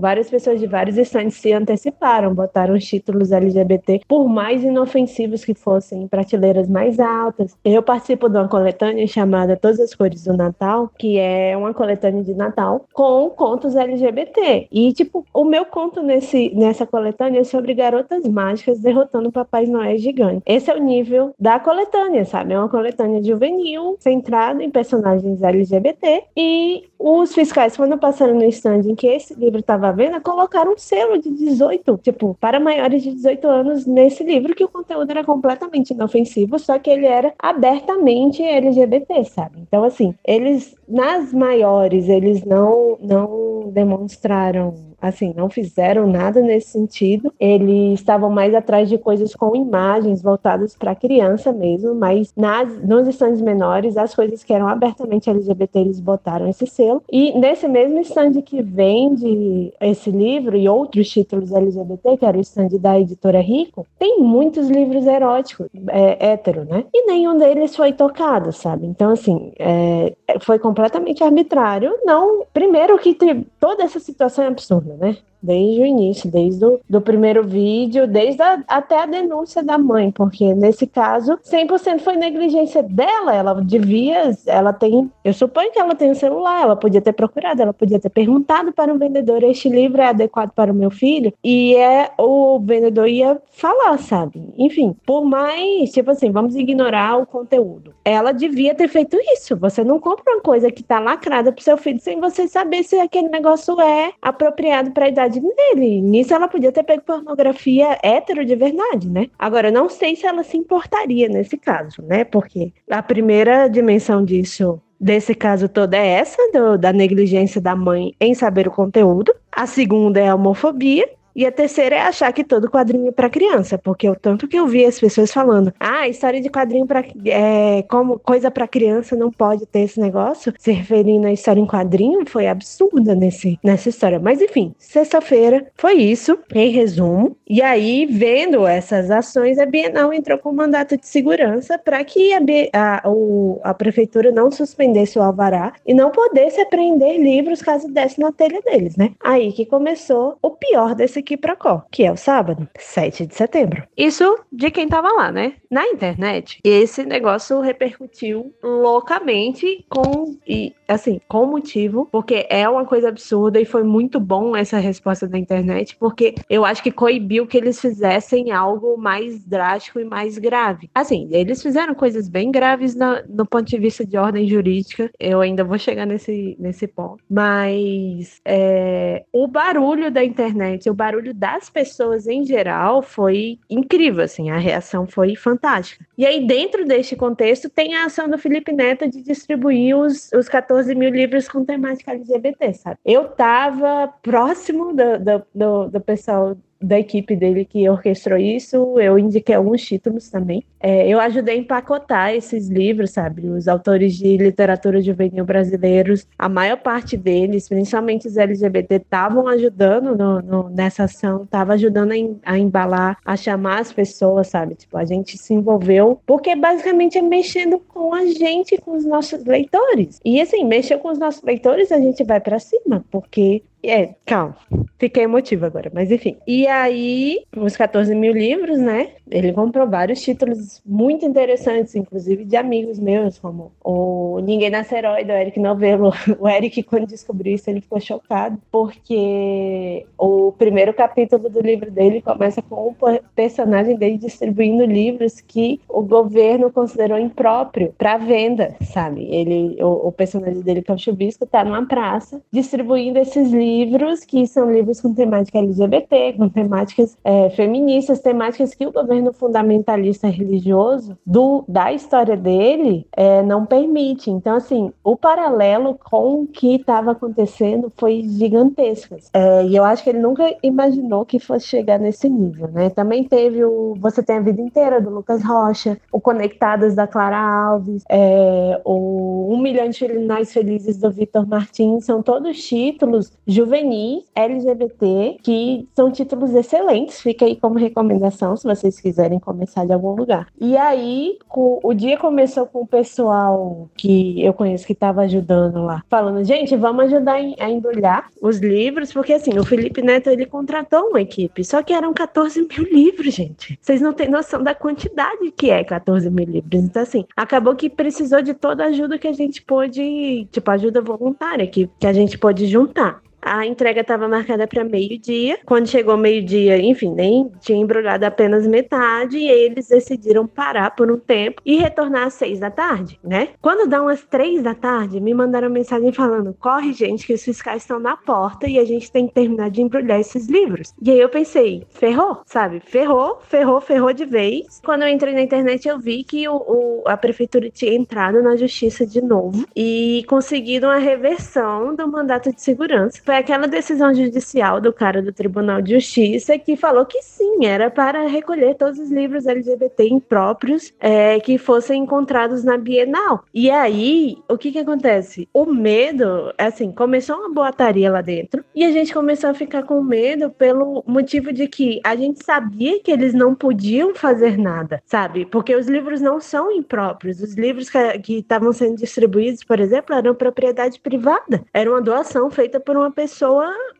[0.00, 5.54] várias pessoas de vários stands se anteciparam, botaram os títulos LGBT, por mais inofensivos que
[5.54, 7.56] fossem, em prateleiras mais altas.
[7.64, 12.22] Eu participo de uma coletânea chamada Todas as Cores do Natal, que é uma coletânea
[12.22, 14.68] de Natal com contos LGBT.
[14.70, 19.98] E, tipo, o meu conto nesse, nessa coletânea é sobre garotas mágicas derrotando Papai Noé
[19.98, 20.42] gigante.
[20.46, 22.54] Esse é o nível da coletânea, sabe?
[22.54, 26.24] É uma coletânea juvenil, centrada em personagens LGBT.
[26.36, 30.72] E os fiscais, quando passaram no stand em que esse livro estava à venda, colocaram
[30.72, 35.10] um selo de 18, tipo, para maiores de 18 anos nesse livro, que o conteúdo
[35.10, 39.60] era completamente inofensivo, só que ele era abertamente LGBT, sabe?
[39.60, 47.32] Então, assim, eles, nas maiores, eles não, não demonstraram assim, não fizeram nada nesse sentido.
[47.38, 53.06] Eles estavam mais atrás de coisas com imagens voltadas para criança mesmo, mas nas, nos
[53.08, 57.02] stands menores, as coisas que eram abertamente LGBT, eles botaram esse selo.
[57.10, 62.40] E nesse mesmo stand que vende esse livro e outros títulos LGBT, que era o
[62.40, 66.84] stand da editora Rico, tem muitos livros eróticos, é, hétero, né?
[66.92, 68.86] E nenhum deles foi tocado, sabe?
[68.86, 71.94] Então, assim, é, foi completamente arbitrário.
[72.04, 73.14] Não, primeiro que
[73.60, 75.16] toda essa situação é absurda né?
[75.44, 80.10] Desde o início, desde o do primeiro vídeo, desde a, até a denúncia da mãe,
[80.10, 83.34] porque nesse caso, 100% foi negligência dela.
[83.34, 87.60] Ela devia, ela tem, eu suponho que ela tem um celular, ela podia ter procurado,
[87.60, 91.32] ela podia ter perguntado para um vendedor: este livro é adequado para o meu filho?
[91.44, 94.54] E é o vendedor ia falar, sabe?
[94.56, 97.94] Enfim, por mais, tipo assim, vamos ignorar o conteúdo.
[98.04, 99.56] Ela devia ter feito isso.
[99.56, 102.96] Você não compra uma coisa que tá lacrada pro seu filho sem você saber se
[102.98, 106.00] aquele negócio é apropriado para a idade vontade dele.
[106.00, 109.28] Nisso ela podia ter pego pornografia hétero de verdade, né?
[109.38, 112.24] Agora, não sei se ela se importaria nesse caso, né?
[112.24, 118.14] Porque a primeira dimensão disso desse caso todo é essa, do, da negligência da mãe
[118.20, 119.34] em saber o conteúdo.
[119.52, 121.08] A segunda é a homofobia.
[121.34, 124.56] E a terceira é achar que todo quadrinho é para criança, porque o tanto que
[124.56, 129.16] eu vi as pessoas falando, ah, história de quadrinho para é, como coisa para criança
[129.16, 133.88] não pode ter esse negócio, se referindo à história em quadrinho, foi absurda nesse, nessa
[133.88, 134.20] história.
[134.20, 137.36] Mas enfim, sexta-feira foi isso, em resumo.
[137.48, 142.32] E aí, vendo essas ações, a Bienal entrou com um mandato de segurança para que
[142.32, 142.40] a,
[142.72, 148.20] a, o, a prefeitura não suspendesse o alvará e não pudesse apreender livros caso desse
[148.20, 149.12] na telha deles, né?
[149.20, 153.34] Aí que começou o pior desse aqui pra Có, que é o sábado, 7 de
[153.34, 153.82] setembro.
[153.96, 155.54] Isso de quem tava lá, né?
[155.70, 163.08] Na internet, esse negócio repercutiu loucamente com e assim, com motivo, porque é uma coisa
[163.08, 167.56] absurda e foi muito bom essa resposta da internet, porque eu acho que coibiu que
[167.56, 170.90] eles fizessem algo mais drástico e mais grave.
[170.94, 175.40] Assim, eles fizeram coisas bem graves no, no ponto de vista de ordem jurídica, eu
[175.40, 181.70] ainda vou chegar nesse, nesse ponto, mas é, o barulho da internet, o barulho das
[181.70, 186.04] pessoas em geral foi incrível, assim, a reação foi fantástica.
[186.16, 190.48] E aí, dentro deste contexto, tem a ação do Felipe Neto de distribuir os, os
[190.48, 192.98] 14 mil livros com temática LGBT, sabe?
[193.04, 199.18] Eu tava próximo do, do, do, do pessoal da equipe dele que orquestrou isso, eu
[199.18, 200.64] indiquei alguns títulos também.
[200.78, 203.48] É, eu ajudei a empacotar esses livros, sabe?
[203.48, 210.14] Os autores de literatura juvenil brasileiros, a maior parte deles, principalmente os LGBT, estavam ajudando
[210.14, 214.74] no, no, nessa ação, estavam ajudando a, a, embalar, a chamar as pessoas, sabe?
[214.74, 219.42] Tipo, a gente se envolveu, porque basicamente é mexendo com a gente, com os nossos
[219.44, 220.20] leitores.
[220.24, 224.56] E assim, mexer com os nossos leitores, a gente vai para cima, porque é, calma.
[224.98, 226.36] Fiquei emotiva agora, mas enfim.
[226.46, 229.10] E aí, os 14 mil livros, né?
[229.30, 235.24] Ele comprou vários títulos muito interessantes, inclusive de amigos meus, como o Ninguém Nasce Herói,
[235.24, 236.12] do Eric Novello.
[236.38, 242.20] O Eric, quando descobriu isso, ele ficou chocado, porque o primeiro capítulo do livro dele
[242.20, 242.96] começa com o
[243.34, 249.26] personagem dele distribuindo livros que o governo considerou impróprio para venda, sabe?
[249.30, 253.73] Ele, o, o personagem dele, que é o Chubisco, tá numa praça distribuindo esses livros
[253.74, 259.32] livros que são livros com temática LGBT, com temáticas é, feministas, temáticas que o governo
[259.32, 264.30] fundamentalista religioso do, da história dele é, não permite.
[264.30, 269.16] Então, assim, o paralelo com o que estava acontecendo foi gigantesco.
[269.32, 272.90] É, e eu acho que ele nunca imaginou que fosse chegar nesse nível, né?
[272.90, 277.38] Também teve o Você Tem a Vida Inteira, do Lucas Rocha, o Conectadas, da Clara
[277.38, 283.32] Alves, é, o Um Milhão de Finais Felizes, do Vitor Martins, são todos títulos
[283.64, 287.20] juvenis LGBT, que são títulos excelentes.
[287.20, 290.46] Fica aí como recomendação, se vocês quiserem começar de algum lugar.
[290.60, 295.82] E aí, com- o dia começou com o pessoal que eu conheço que estava ajudando
[295.84, 300.46] lá, falando, gente, vamos ajudar a embrulhar os livros, porque assim, o Felipe Neto, ele
[300.46, 303.78] contratou uma equipe, só que eram 14 mil livros, gente.
[303.80, 306.82] Vocês não têm noção da quantidade que é 14 mil livros.
[306.82, 311.00] Então, assim, acabou que precisou de toda a ajuda que a gente pôde, tipo, ajuda
[311.00, 313.22] voluntária, que, que a gente pôde juntar.
[313.44, 315.58] A entrega estava marcada para meio-dia.
[315.66, 321.18] Quando chegou meio-dia, enfim, nem tinha embrulhado apenas metade, e eles decidiram parar por um
[321.18, 323.48] tempo e retornar às seis da tarde, né?
[323.60, 327.82] Quando dá umas três da tarde, me mandaram mensagem falando: corre, gente, que os fiscais
[327.82, 330.94] estão na porta e a gente tem que terminar de embrulhar esses livros.
[331.02, 332.80] E aí eu pensei: ferrou, sabe?
[332.80, 334.80] Ferrou, ferrou, ferrou de vez.
[334.84, 338.56] Quando eu entrei na internet, eu vi que o, o- a prefeitura tinha entrado na
[338.56, 343.20] justiça de novo e conseguido uma reversão do mandato de segurança.
[343.34, 347.90] Foi aquela decisão judicial do cara do Tribunal de Justiça que falou que sim, era
[347.90, 353.44] para recolher todos os livros LGBT impróprios é, que fossem encontrados na Bienal.
[353.52, 355.48] E aí, o que que acontece?
[355.52, 360.00] O medo, assim, começou uma boataria lá dentro e a gente começou a ficar com
[360.00, 365.44] medo pelo motivo de que a gente sabia que eles não podiam fazer nada, sabe?
[365.44, 367.40] Porque os livros não são impróprios.
[367.40, 371.64] Os livros que que estavam sendo distribuídos, por exemplo, eram propriedade privada.
[371.74, 373.23] Era uma doação feita por uma pessoa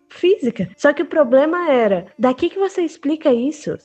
[0.09, 0.69] física.
[0.77, 3.77] Só que o problema era, daqui que você explica isso,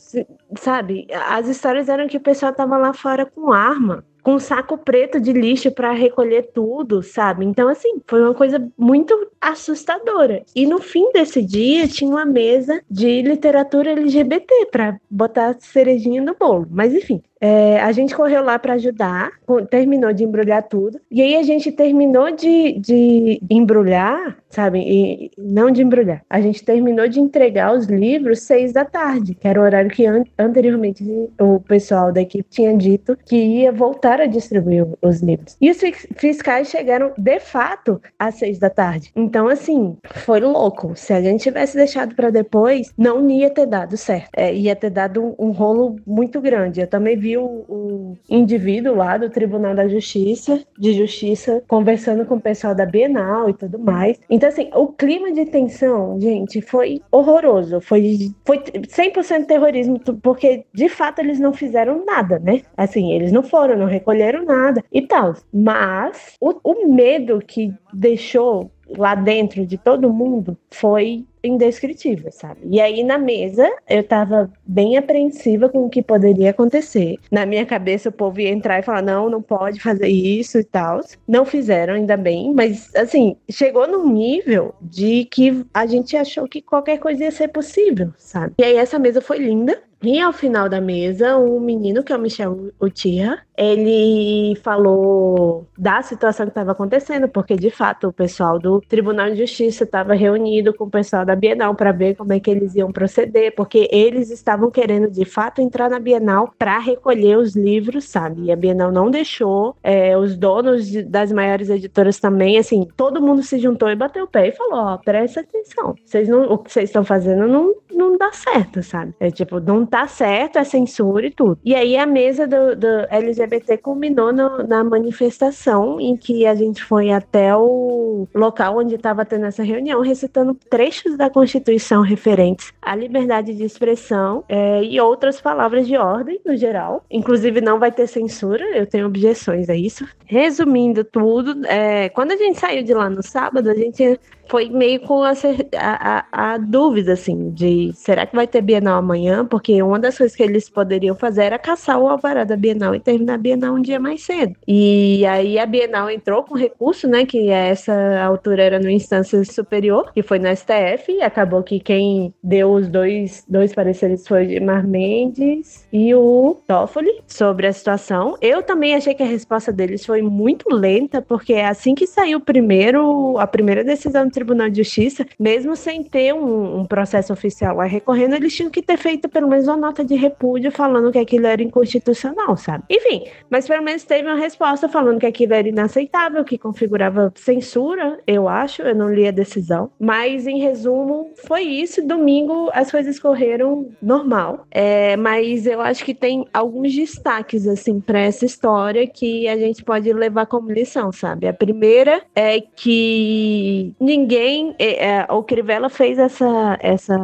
[0.58, 1.08] sabe?
[1.30, 5.20] As histórias eram que o pessoal tava lá fora com arma, com um saco preto
[5.20, 7.46] de lixo para recolher tudo, sabe?
[7.46, 10.44] Então assim, foi uma coisa muito assustadora.
[10.56, 16.22] E no fim desse dia tinha uma mesa de literatura LGBT para botar a cerejinha
[16.22, 16.68] no bolo.
[16.70, 19.32] Mas enfim, é, a gente correu lá para ajudar,
[19.70, 21.00] terminou de embrulhar tudo.
[21.10, 24.80] E aí a gente terminou de, de embrulhar, sabe?
[24.80, 26.24] E, não de embrulhar.
[26.30, 30.06] A gente terminou de entregar os livros seis da tarde, que era o horário que
[30.06, 31.04] an- anteriormente
[31.40, 35.58] o pessoal da equipe tinha dito que ia voltar a distribuir os livros.
[35.62, 39.12] E os fis- fiscais chegaram, de fato, às seis da tarde.
[39.16, 40.94] Então, assim, foi louco.
[40.96, 44.30] Se a gente tivesse deixado para depois, não ia ter dado certo.
[44.36, 46.82] É, ia ter dado um, um rolo muito grande.
[46.82, 52.36] Eu também vi o, o indivíduo lá do Tribunal da Justiça, de Justiça, conversando com
[52.36, 54.20] o pessoal da Bienal e tudo mais.
[54.30, 57.82] Então, assim, o clima de tensão, gente, foi horroroso.
[57.82, 62.62] Foi, foi 100% terrorismo, porque de fato eles não fizeram nada, né?
[62.78, 65.36] Assim, eles não foram, não recolheram nada e tal.
[65.54, 72.62] Mas o, o medo que deixou lá dentro de todo mundo foi indescritível, sabe?
[72.70, 77.16] E aí na mesa eu tava bem apreensiva com o que poderia acontecer.
[77.32, 80.64] Na minha cabeça o povo ia entrar e falar: não, não pode fazer isso e
[80.64, 81.02] tal.
[81.28, 86.62] Não fizeram, ainda bem, mas assim, chegou num nível de que a gente achou que
[86.62, 88.56] qualquer coisa ia ser possível, sabe?
[88.58, 89.82] E aí essa mesa foi linda.
[90.02, 96.02] E ao final da mesa, um menino, que é o Michel Uchiha, ele falou da
[96.02, 100.74] situação que estava acontecendo, porque de fato o pessoal do Tribunal de Justiça estava reunido
[100.74, 104.30] com o pessoal da Bienal para ver como é que eles iam proceder, porque eles
[104.32, 108.44] estavam querendo de fato entrar na Bienal para recolher os livros, sabe?
[108.44, 113.22] E a Bienal não deixou, é, os donos de- das maiores editoras também, assim, todo
[113.22, 116.58] mundo se juntou e bateu o pé e falou: ó, presta atenção, vocês não, o
[116.58, 119.14] que vocês estão fazendo não, não dá certo, sabe?
[119.20, 121.60] É tipo, não tá certo, é censura e tudo.
[121.66, 123.49] E aí a mesa do, do LGBT
[123.82, 129.46] culminou no- na manifestação em que a gente foi até o local onde estava tendo
[129.46, 135.88] essa reunião, recitando trechos da Constituição referentes à liberdade de expressão é, e outras palavras
[135.88, 137.04] de ordem no geral.
[137.10, 140.06] Inclusive, não vai ter censura, eu tenho objeções a isso.
[140.26, 145.00] Resumindo tudo, é, quando a gente saiu de lá no sábado, a gente foi meio
[145.02, 145.34] com a,
[145.78, 149.46] a, a- dúvida, assim, de será que vai ter Bienal amanhã?
[149.46, 153.00] Porque uma das coisas que eles poderiam fazer era caçar o alvará da Bienal e
[153.00, 154.54] terminar a Bienal um dia mais cedo.
[154.68, 159.44] E aí a Bienal entrou com recurso, né, que a essa altura era no instância
[159.46, 164.46] superior, que foi no STF, e acabou que quem deu os dois, dois pareceres foi
[164.46, 168.36] o Gilmar Mendes e o Toffoli sobre a situação.
[168.42, 173.38] Eu também achei que a resposta deles foi muito lenta, porque assim que saiu primeiro,
[173.38, 177.88] a primeira decisão do Tribunal de Justiça, mesmo sem ter um, um processo oficial Uruguai
[177.88, 181.48] recorrendo, eles tinham que ter feito pelo menos uma nota de repúdio falando que aquilo
[181.48, 182.84] era inconstitucional, sabe?
[182.90, 188.20] Enfim, mas pelo menos teve uma resposta falando que aquilo era inaceitável, que configurava censura,
[188.28, 189.92] eu acho, eu não li a decisão.
[190.00, 192.06] Mas em resumo, foi isso.
[192.06, 194.66] Domingo as coisas correram normal.
[194.72, 199.84] É, mas eu acho que tem alguns destaques, assim, para essa história que a gente
[199.84, 201.48] pode levar como lição, sabe?
[201.48, 207.18] A primeira é que ninguém, é, é, o Crivella fez essa, essa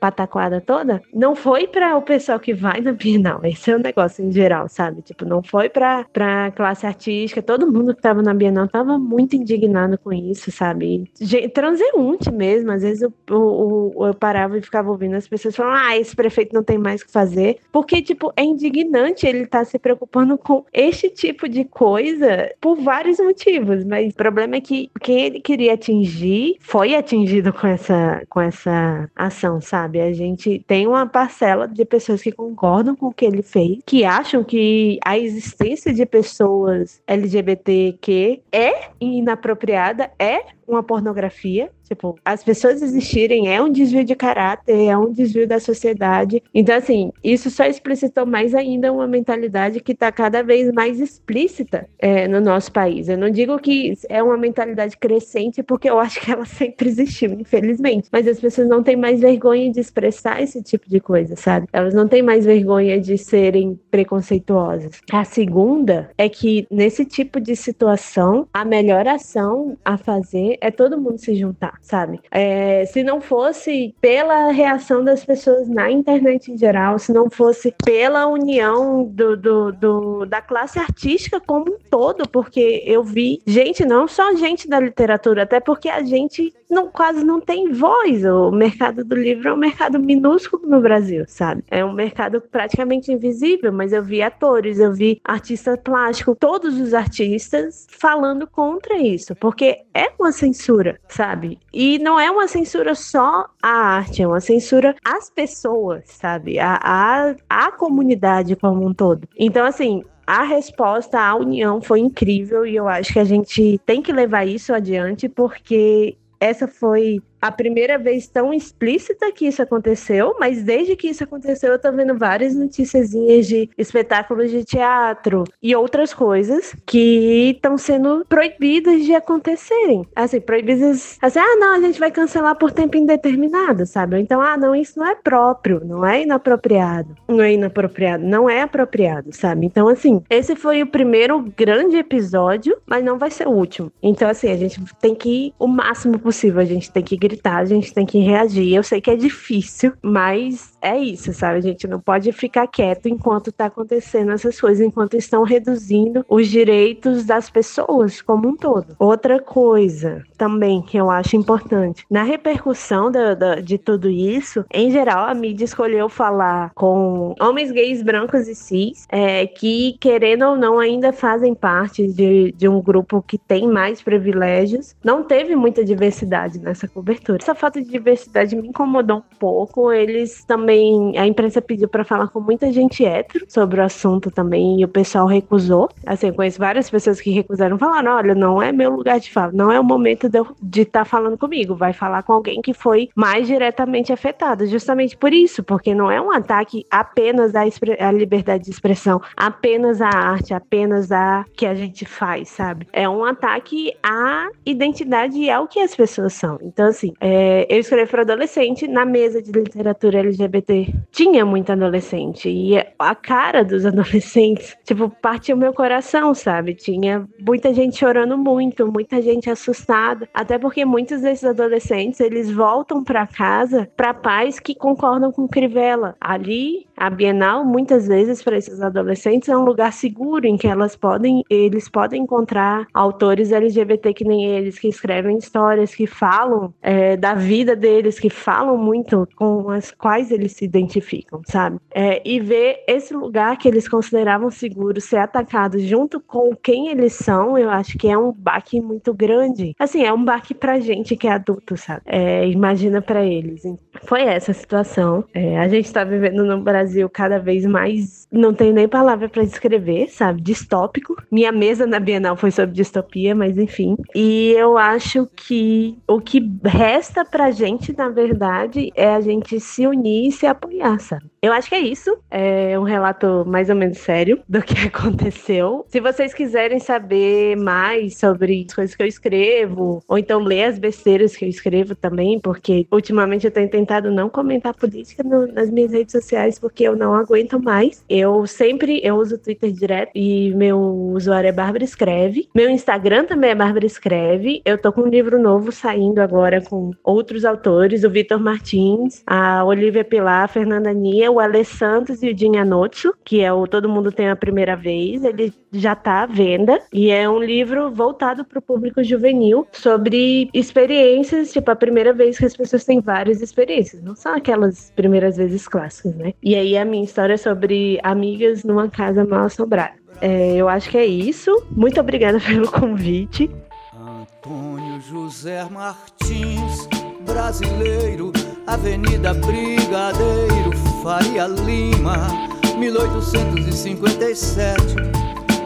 [0.00, 4.24] pataquada toda, não foi para o pessoal que vai na Bienal, esse é o negócio
[4.24, 5.02] em geral, sabe?
[5.02, 9.36] Tipo, não foi para pra classe artística, todo mundo que tava na Bienal tava muito
[9.36, 11.10] indignado com isso, sabe?
[11.54, 15.76] Transeunte mesmo, às vezes eu, eu, eu, eu parava e ficava ouvindo as pessoas falando,
[15.76, 19.60] ah, esse prefeito não tem mais o que fazer, porque, tipo, é indignante ele estar
[19.60, 24.60] tá se preocupando com este tipo de coisa por vários motivos, mas o problema é
[24.60, 30.00] que quem ele queria atingir foi atingido com essa, com essa ação, sabe?
[30.00, 34.04] A gente tem uma parcela de pessoas que concordam com o que ele fez, que
[34.04, 41.70] acham que a existência de pessoas LGBTQ é inapropriada, é uma pornografia.
[41.92, 46.42] Tipo, as pessoas existirem é um desvio de caráter, é um desvio da sociedade.
[46.54, 51.86] Então, assim, isso só explicitou mais ainda uma mentalidade que está cada vez mais explícita
[51.98, 53.10] é, no nosso país.
[53.10, 57.34] Eu não digo que é uma mentalidade crescente, porque eu acho que ela sempre existiu,
[57.34, 58.08] infelizmente.
[58.10, 61.66] Mas as pessoas não têm mais vergonha de expressar esse tipo de coisa, sabe?
[61.74, 64.98] Elas não têm mais vergonha de serem preconceituosas.
[65.12, 70.98] A segunda é que, nesse tipo de situação, a melhor ação a fazer é todo
[70.98, 72.20] mundo se juntar, sabe?
[72.30, 77.74] É, se não fosse pela reação das pessoas na internet em geral, se não fosse
[77.84, 83.84] pela união do, do, do, da classe artística como um todo, porque eu vi gente,
[83.84, 88.24] não só gente da literatura, até porque a gente não, quase não tem voz.
[88.24, 91.62] O mercado do livro é um mercado minúsculo no Brasil, sabe?
[91.70, 96.94] É um mercado praticamente invisível, mas eu vi atores, eu vi artista plástico, todos os
[96.94, 101.58] artistas falando contra isso, porque é uma censura, sabe?
[101.72, 106.58] E não é uma censura só à arte, é uma censura às pessoas, sabe?
[106.58, 109.26] A, a, a comunidade como um todo.
[109.38, 114.02] Então, assim, a resposta à união foi incrível e eu acho que a gente tem
[114.02, 120.36] que levar isso adiante porque essa foi a primeira vez tão explícita que isso aconteceu,
[120.38, 125.74] mas desde que isso aconteceu eu tô vendo várias notícias de espetáculos de teatro e
[125.74, 130.06] outras coisas que estão sendo proibidas de acontecerem.
[130.14, 134.20] Assim, proibidas, assim, ah, não, a gente vai cancelar por tempo indeterminado, sabe?
[134.20, 137.16] Então, ah, não, isso não é próprio, não é inapropriado.
[137.26, 139.66] Não é inapropriado, não é apropriado, sabe?
[139.66, 143.90] Então, assim, esse foi o primeiro grande episódio, mas não vai ser o último.
[144.00, 147.31] Então, assim, a gente tem que ir o máximo possível, a gente tem que gritar,
[147.44, 148.74] a gente tem que reagir.
[148.74, 151.58] Eu sei que é difícil, mas é isso, sabe?
[151.58, 156.48] A gente não pode ficar quieto enquanto está acontecendo essas coisas, enquanto estão reduzindo os
[156.48, 158.96] direitos das pessoas como um todo.
[158.98, 164.90] Outra coisa também que eu acho importante, na repercussão da, da, de tudo isso, em
[164.90, 170.56] geral, a mídia escolheu falar com homens gays brancos e cis, é, que, querendo ou
[170.56, 174.96] não, ainda fazem parte de, de um grupo que tem mais privilégios.
[175.04, 179.92] Não teve muita diversidade nessa cobertura essa falta de diversidade me incomodou um pouco.
[179.92, 180.71] Eles também,
[181.16, 184.88] a imprensa pediu para falar com muita gente hétero sobre o assunto também e o
[184.88, 185.88] pessoal recusou.
[186.06, 189.70] Assim, conheço várias pessoas que recusaram, falaram: olha, não é meu lugar de fala, não
[189.70, 190.28] é o momento
[190.60, 195.16] de estar tá falando comigo, vai falar com alguém que foi mais diretamente afetado, justamente
[195.16, 200.08] por isso, porque não é um ataque apenas à, à liberdade de expressão, apenas à
[200.08, 202.86] arte, apenas a que a gente faz, sabe?
[202.92, 206.58] É um ataque à identidade e ao que as pessoas são.
[206.62, 210.61] Então, assim, é, eu escrevi para adolescente, na mesa de literatura LGBT
[211.10, 212.48] tinha muita adolescente.
[212.48, 216.74] E a cara dos adolescentes, tipo, partiu meu coração, sabe?
[216.74, 220.28] Tinha muita gente chorando muito, muita gente assustada.
[220.32, 226.16] Até porque muitos desses adolescentes, eles voltam para casa para pais que concordam com Crivella.
[226.20, 230.96] Ali, a Bienal, muitas vezes, para esses adolescentes, é um lugar seguro em que elas
[230.96, 237.16] podem, eles podem encontrar autores LGBT que nem eles, que escrevem histórias, que falam é,
[237.16, 241.78] da vida deles, que falam muito com as quais eles se identificam, sabe?
[241.94, 247.14] É, e ver esse lugar que eles consideravam seguro ser atacado junto com quem eles
[247.14, 249.74] são, eu acho que é um baque muito grande.
[249.78, 252.02] Assim, é um baque pra gente que é adulto, sabe?
[252.06, 253.62] É, imagina para eles.
[254.04, 255.24] Foi essa a situação.
[255.34, 259.42] É, a gente tá vivendo no Brasil cada vez mais, não tenho nem palavra para
[259.42, 260.40] descrever, sabe?
[260.40, 261.16] Distópico.
[261.30, 263.96] Minha mesa na Bienal foi sobre distopia, mas enfim.
[264.14, 269.86] E eu acho que o que resta pra gente, na verdade, é a gente se
[269.86, 271.31] unir se apoiar, sabe?
[271.42, 272.16] Eu acho que é isso.
[272.30, 275.84] É um relato mais ou menos sério do que aconteceu.
[275.88, 280.78] Se vocês quiserem saber mais sobre as coisas que eu escrevo, ou então ler as
[280.78, 285.68] besteiras que eu escrevo também, porque ultimamente eu tenho tentado não comentar política no, nas
[285.68, 288.04] minhas redes sociais, porque eu não aguento mais.
[288.08, 292.48] Eu sempre eu uso o Twitter direto e meu usuário é Bárbara Escreve.
[292.54, 294.62] Meu Instagram também é Bárbara Escreve.
[294.64, 299.64] Eu tô com um livro novo saindo agora com outros autores, o Vitor Martins, a
[299.64, 303.66] Olivia Pilar, a Fernanda Nia, o Ale Santos e o Dinha Notso, que é o
[303.66, 305.24] Todo Mundo Tem a Primeira Vez.
[305.24, 310.50] Ele já está à venda e é um livro voltado para o público juvenil sobre
[310.52, 315.36] experiências, tipo a primeira vez que as pessoas têm várias experiências, não são aquelas primeiras
[315.36, 316.34] vezes clássicas, né?
[316.42, 319.94] E aí a minha história é sobre amigas numa casa mal assombrada.
[320.20, 321.50] É, eu acho que é isso.
[321.70, 323.50] Muito obrigada pelo convite.
[323.94, 326.88] Antônio José Martins,
[327.26, 328.32] brasileiro,
[328.66, 330.70] Avenida Brigadeiro,
[331.02, 332.16] Faria Lima,
[332.78, 334.94] 1857.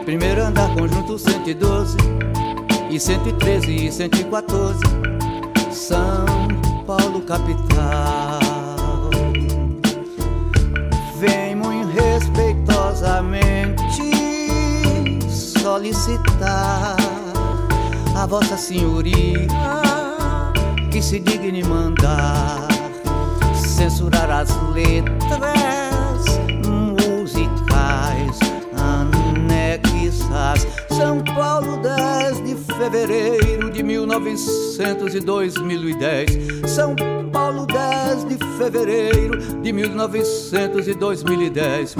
[0.03, 1.95] Primeiro andar, conjunto 112,
[2.89, 4.79] e 113 e 114.
[5.71, 6.25] São
[6.87, 8.39] Paulo, capital.
[11.19, 14.09] Venho respeitosamente
[15.29, 16.97] solicitar
[18.15, 19.45] a Vossa Senhoria
[20.89, 22.76] que se digne mandar
[23.77, 26.25] censurar as letras
[26.65, 28.39] musicais
[28.75, 30.67] anexas.
[30.89, 36.27] São Paulo, 10 de fevereiro de 1900 e 2010.
[36.65, 36.95] São
[37.31, 41.95] Paulo, 10 de fevereiro de 1900 e 2010.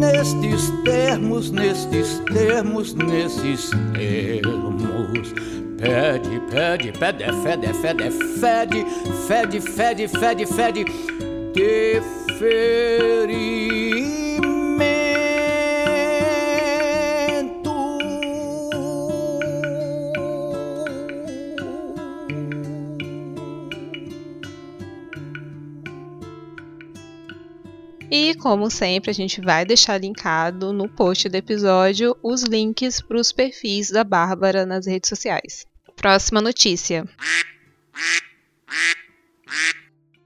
[0.00, 8.86] Nestes termos, nestes termos, nesses termos Pede, pede, pede, fede, fede, fede,
[9.26, 10.84] fede, fede, fede, fede,
[11.52, 12.52] deferimento.
[28.08, 33.18] E como sempre, a gente vai deixar linkado no post do episódio os links para
[33.18, 35.71] os perfis da Bárbara nas redes sociais.
[36.02, 37.08] Próxima notícia.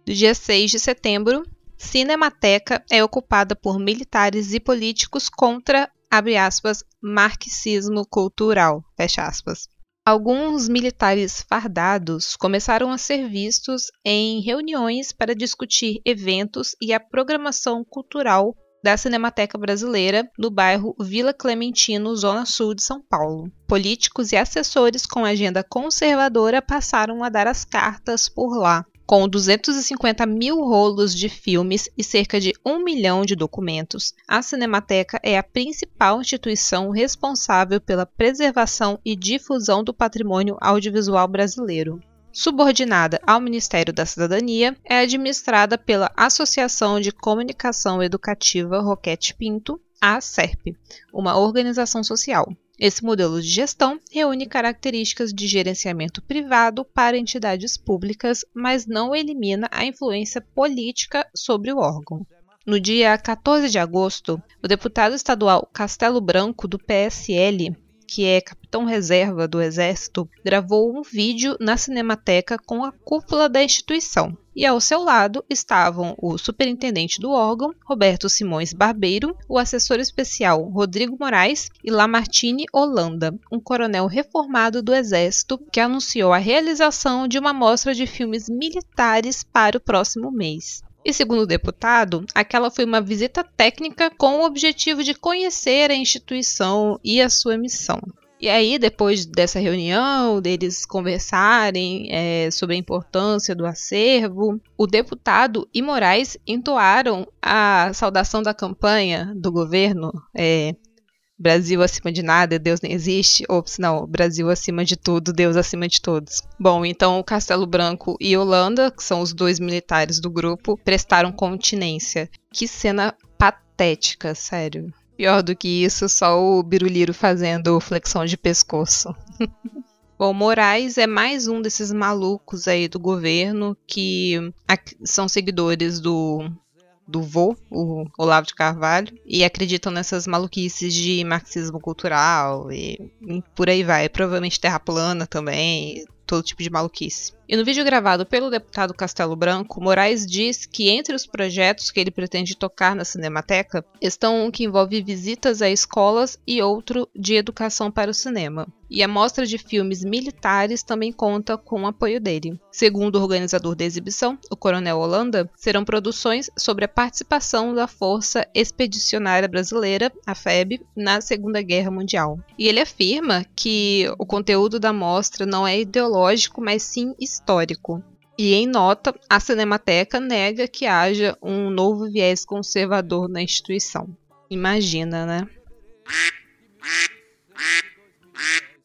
[0.06, 1.42] Do dia 6 de setembro,
[1.76, 9.68] Cinemateca é ocupada por militares e políticos contra, abre aspas, marxismo cultural, fecha aspas.
[10.02, 17.84] Alguns militares fardados começaram a ser vistos em reuniões para discutir eventos e a programação
[17.84, 18.56] cultural
[18.86, 23.50] da Cinemateca Brasileira no bairro Vila Clementino, Zona Sul de São Paulo.
[23.66, 28.86] Políticos e assessores com agenda conservadora passaram a dar as cartas por lá.
[29.04, 35.18] Com 250 mil rolos de filmes e cerca de um milhão de documentos, a Cinemateca
[35.20, 42.00] é a principal instituição responsável pela preservação e difusão do patrimônio audiovisual brasileiro
[42.36, 50.20] subordinada ao Ministério da Cidadania, é administrada pela Associação de Comunicação Educativa Roquete Pinto, a
[50.20, 50.76] SERP,
[51.10, 52.46] uma organização social.
[52.78, 59.66] Esse modelo de gestão reúne características de gerenciamento privado para entidades públicas, mas não elimina
[59.72, 62.26] a influência política sobre o órgão.
[62.66, 67.74] No dia 14 de agosto, o deputado estadual Castelo Branco, do PSL,
[68.06, 73.62] que é capitão reserva do Exército, gravou um vídeo na Cinemateca com a cúpula da
[73.62, 74.36] instituição.
[74.54, 80.62] E ao seu lado estavam o superintendente do órgão, Roberto Simões Barbeiro, o assessor especial
[80.62, 87.38] Rodrigo Moraes e Lamartine Holanda, um coronel reformado do Exército que anunciou a realização de
[87.38, 90.82] uma mostra de filmes militares para o próximo mês.
[91.06, 95.94] E segundo o deputado, aquela foi uma visita técnica com o objetivo de conhecer a
[95.94, 98.00] instituição e a sua missão.
[98.40, 105.68] E aí, depois dessa reunião, deles conversarem é, sobre a importância do acervo, o deputado
[105.72, 110.74] e Moraes entoaram a saudação da campanha do governo é,
[111.38, 115.86] Brasil acima de nada, Deus nem existe, ou não, Brasil acima de tudo, Deus acima
[115.86, 116.42] de todos.
[116.58, 121.30] Bom, então o Castelo Branco e Holanda, que são os dois militares do grupo, prestaram
[121.30, 122.30] continência.
[122.50, 124.92] Que cena patética, sério.
[125.16, 129.14] Pior do que isso, só o Biruliro fazendo flexão de pescoço.
[130.18, 134.50] Bom, Moraes é mais um desses malucos aí do governo que
[135.04, 136.50] são seguidores do
[137.06, 143.42] do vô, o Olavo de Carvalho, e acreditam nessas maluquices de marxismo cultural e, e
[143.54, 144.08] por aí vai.
[144.08, 146.04] Provavelmente terra plana também.
[146.26, 147.35] todo tipo de maluquice.
[147.48, 152.00] E no vídeo gravado pelo deputado Castelo Branco, Moraes diz que entre os projetos que
[152.00, 157.34] ele pretende tocar na Cinemateca estão um que envolve visitas a escolas e outro de
[157.34, 158.66] educação para o cinema.
[158.88, 162.58] E a mostra de filmes militares também conta com o apoio dele.
[162.70, 168.46] Segundo o organizador da exibição, o Coronel Holanda, serão produções sobre a participação da Força
[168.54, 172.38] Expedicionária Brasileira, a FEB, na Segunda Guerra Mundial.
[172.56, 177.35] E ele afirma que o conteúdo da mostra não é ideológico, mas sim histórico.
[178.38, 184.08] E em nota, a Cinemateca nega que haja um novo viés conservador na instituição.
[184.50, 185.48] Imagina, né?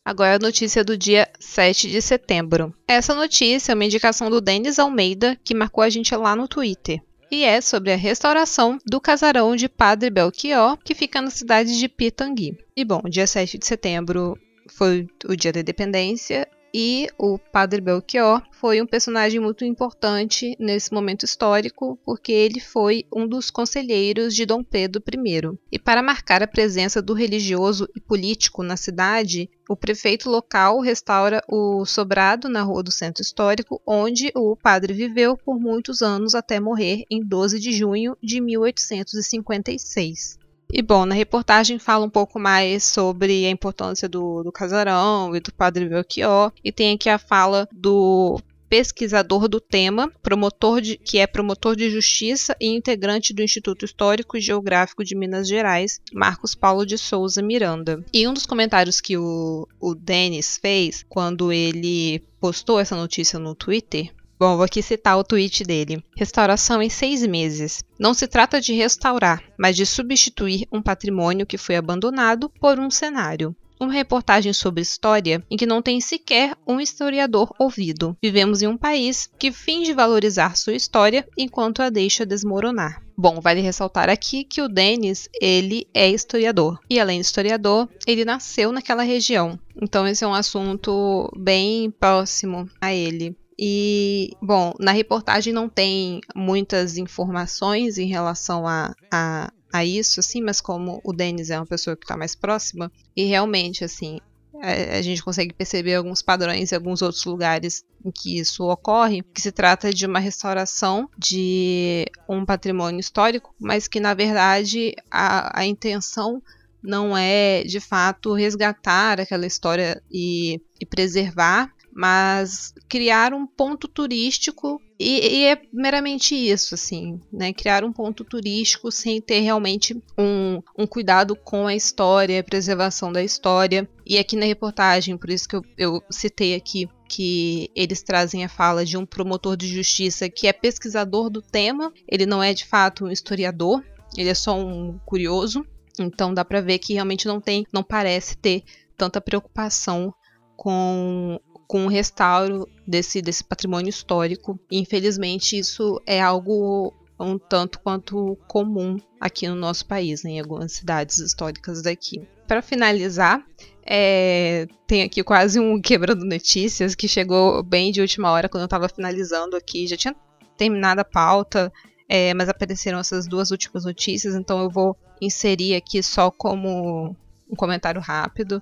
[0.03, 2.73] Agora a notícia do dia 7 de setembro.
[2.87, 7.01] Essa notícia é uma indicação do Denis Almeida, que marcou a gente lá no Twitter.
[7.29, 11.87] E é sobre a restauração do casarão de Padre Belchior, que fica na cidade de
[11.87, 12.57] Pitangui.
[12.75, 14.37] E bom, dia 7 de setembro
[14.69, 20.93] foi o dia da independência e o Padre Belchior foi um personagem muito importante nesse
[20.93, 25.57] momento histórico, porque ele foi um dos conselheiros de Dom Pedro I.
[25.71, 31.41] E para marcar a presença do religioso e político na cidade, o prefeito local restaura
[31.47, 36.59] o sobrado na Rua do Centro Histórico, onde o padre viveu por muitos anos até
[36.59, 40.40] morrer em 12 de junho de 1856.
[40.73, 45.39] E bom, na reportagem fala um pouco mais sobre a importância do, do casarão e
[45.39, 46.51] do padre Belchior.
[46.63, 51.89] E tem aqui a fala do pesquisador do tema, promotor de, que é promotor de
[51.89, 57.41] justiça e integrante do Instituto Histórico e Geográfico de Minas Gerais, Marcos Paulo de Souza
[57.41, 58.01] Miranda.
[58.13, 63.53] E um dos comentários que o, o Denis fez quando ele postou essa notícia no
[63.53, 66.03] Twitter Bom, vou aqui citar o tweet dele.
[66.17, 67.83] Restauração em seis meses.
[67.99, 72.89] Não se trata de restaurar, mas de substituir um patrimônio que foi abandonado por um
[72.89, 78.15] cenário uma reportagem sobre história em que não tem sequer um historiador ouvido.
[78.21, 83.01] Vivemos em um país que finge valorizar sua história enquanto a deixa desmoronar.
[83.17, 86.79] Bom, vale ressaltar aqui que o Denis, ele é historiador.
[86.87, 89.59] E além de historiador, ele nasceu naquela região.
[89.81, 93.35] Então esse é um assunto bem próximo a ele.
[93.63, 100.41] E, bom, na reportagem não tem muitas informações em relação a, a, a isso, assim,
[100.41, 104.17] mas como o Denis é uma pessoa que está mais próxima, e realmente, assim,
[104.55, 109.21] a, a, gente consegue perceber alguns padrões em alguns outros lugares em que isso ocorre,
[109.21, 115.59] que se trata de uma restauração de um patrimônio histórico, mas que, na verdade, a,
[115.59, 116.41] a intenção
[116.81, 124.81] não é de fato resgatar aquela história e, e preservar, mas criar um ponto turístico
[124.99, 127.51] e, e, é meramente isso, assim, né?
[127.51, 133.11] Criar um ponto turístico sem ter realmente um, um cuidado com a história, a preservação
[133.11, 133.89] da história.
[134.05, 138.49] E aqui na reportagem, por isso que eu, eu citei aqui que eles trazem a
[138.49, 142.65] fala de um promotor de justiça que é pesquisador do tema, ele não é de
[142.65, 143.83] fato um historiador,
[144.15, 145.65] ele é só um curioso.
[145.99, 148.63] Então dá para ver que realmente não tem, não parece ter
[148.95, 150.13] tanta preocupação
[150.55, 151.39] com
[151.71, 154.59] com o restauro desse, desse patrimônio histórico.
[154.69, 160.73] infelizmente, isso é algo um tanto quanto comum aqui no nosso país, né, em algumas
[160.73, 162.27] cidades históricas daqui.
[162.45, 163.41] Para finalizar,
[163.85, 168.65] é, tem aqui quase um quebrando notícias que chegou bem de última hora quando eu
[168.65, 169.87] estava finalizando aqui.
[169.87, 170.15] Já tinha
[170.57, 171.71] terminado a pauta,
[172.09, 177.15] é, mas apareceram essas duas últimas notícias, então eu vou inserir aqui só como
[177.49, 178.61] um comentário rápido.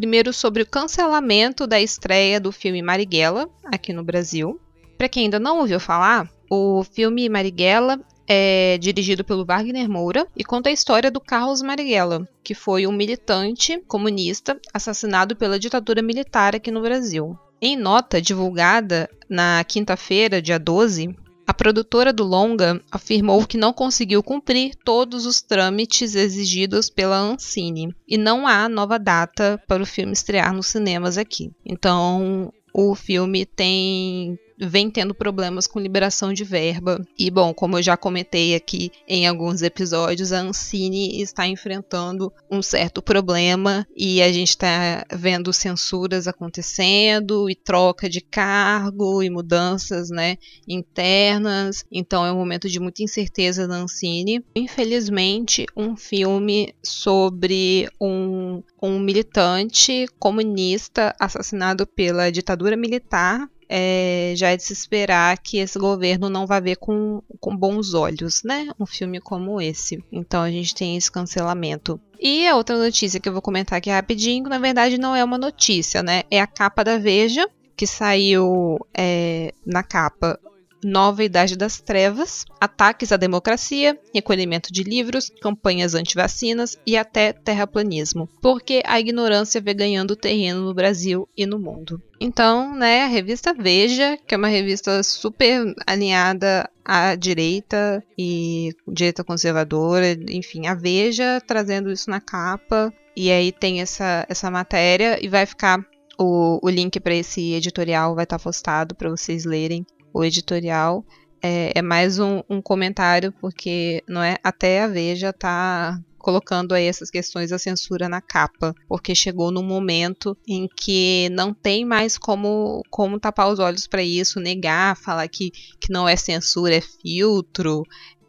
[0.00, 4.58] Primeiro sobre o cancelamento da estreia do filme Marighella aqui no Brasil.
[4.96, 10.42] Para quem ainda não ouviu falar, o filme Marighella é dirigido pelo Wagner Moura e
[10.42, 16.56] conta a história do Carlos Marighella, que foi um militante comunista assassinado pela ditadura militar
[16.56, 17.38] aqui no Brasil.
[17.60, 21.14] Em nota divulgada na quinta-feira, dia 12,
[21.50, 27.92] a produtora do longa afirmou que não conseguiu cumprir todos os trâmites exigidos pela Ancine
[28.06, 31.50] e não há nova data para o filme estrear nos cinemas aqui.
[31.66, 37.04] Então, o filme tem vem tendo problemas com liberação de verba.
[37.18, 42.62] E, bom, como eu já comentei aqui em alguns episódios, a Ancine está enfrentando um
[42.62, 50.10] certo problema e a gente está vendo censuras acontecendo e troca de cargo e mudanças
[50.10, 50.36] né,
[50.68, 51.84] internas.
[51.90, 54.44] Então é um momento de muita incerteza da Ancine.
[54.54, 64.56] Infelizmente, um filme sobre um, um militante comunista assassinado pela ditadura militar é, já é
[64.56, 68.68] de se esperar que esse governo não vai ver com, com bons olhos, né?
[68.80, 70.02] Um filme como esse.
[70.10, 72.00] Então a gente tem esse cancelamento.
[72.18, 75.38] E a outra notícia que eu vou comentar aqui rapidinho, na verdade não é uma
[75.38, 76.24] notícia, né?
[76.28, 80.38] É a capa da Veja, que saiu é, na capa
[80.82, 88.28] Nova Idade das Trevas, ataques à democracia, recolhimento de livros, campanhas anti-vacinas e até terraplanismo,
[88.40, 92.02] porque a ignorância vem ganhando terreno no Brasil e no mundo.
[92.20, 99.24] Então, né, a revista Veja, que é uma revista super alinhada à direita e direita
[99.24, 102.92] conservadora, enfim, a Veja trazendo isso na capa.
[103.16, 105.84] E aí tem essa, essa matéria e vai ficar
[106.18, 111.04] o, o link para esse editorial vai estar tá postado para vocês lerem o editorial.
[111.42, 116.84] É, é mais um, um, comentário, porque não é até a Veja tá colocando aí
[116.84, 122.18] essas questões da censura na capa, porque chegou num momento em que não tem mais
[122.18, 125.50] como, como tapar os olhos para isso, negar, falar que,
[125.80, 127.82] que não é censura, é filtro,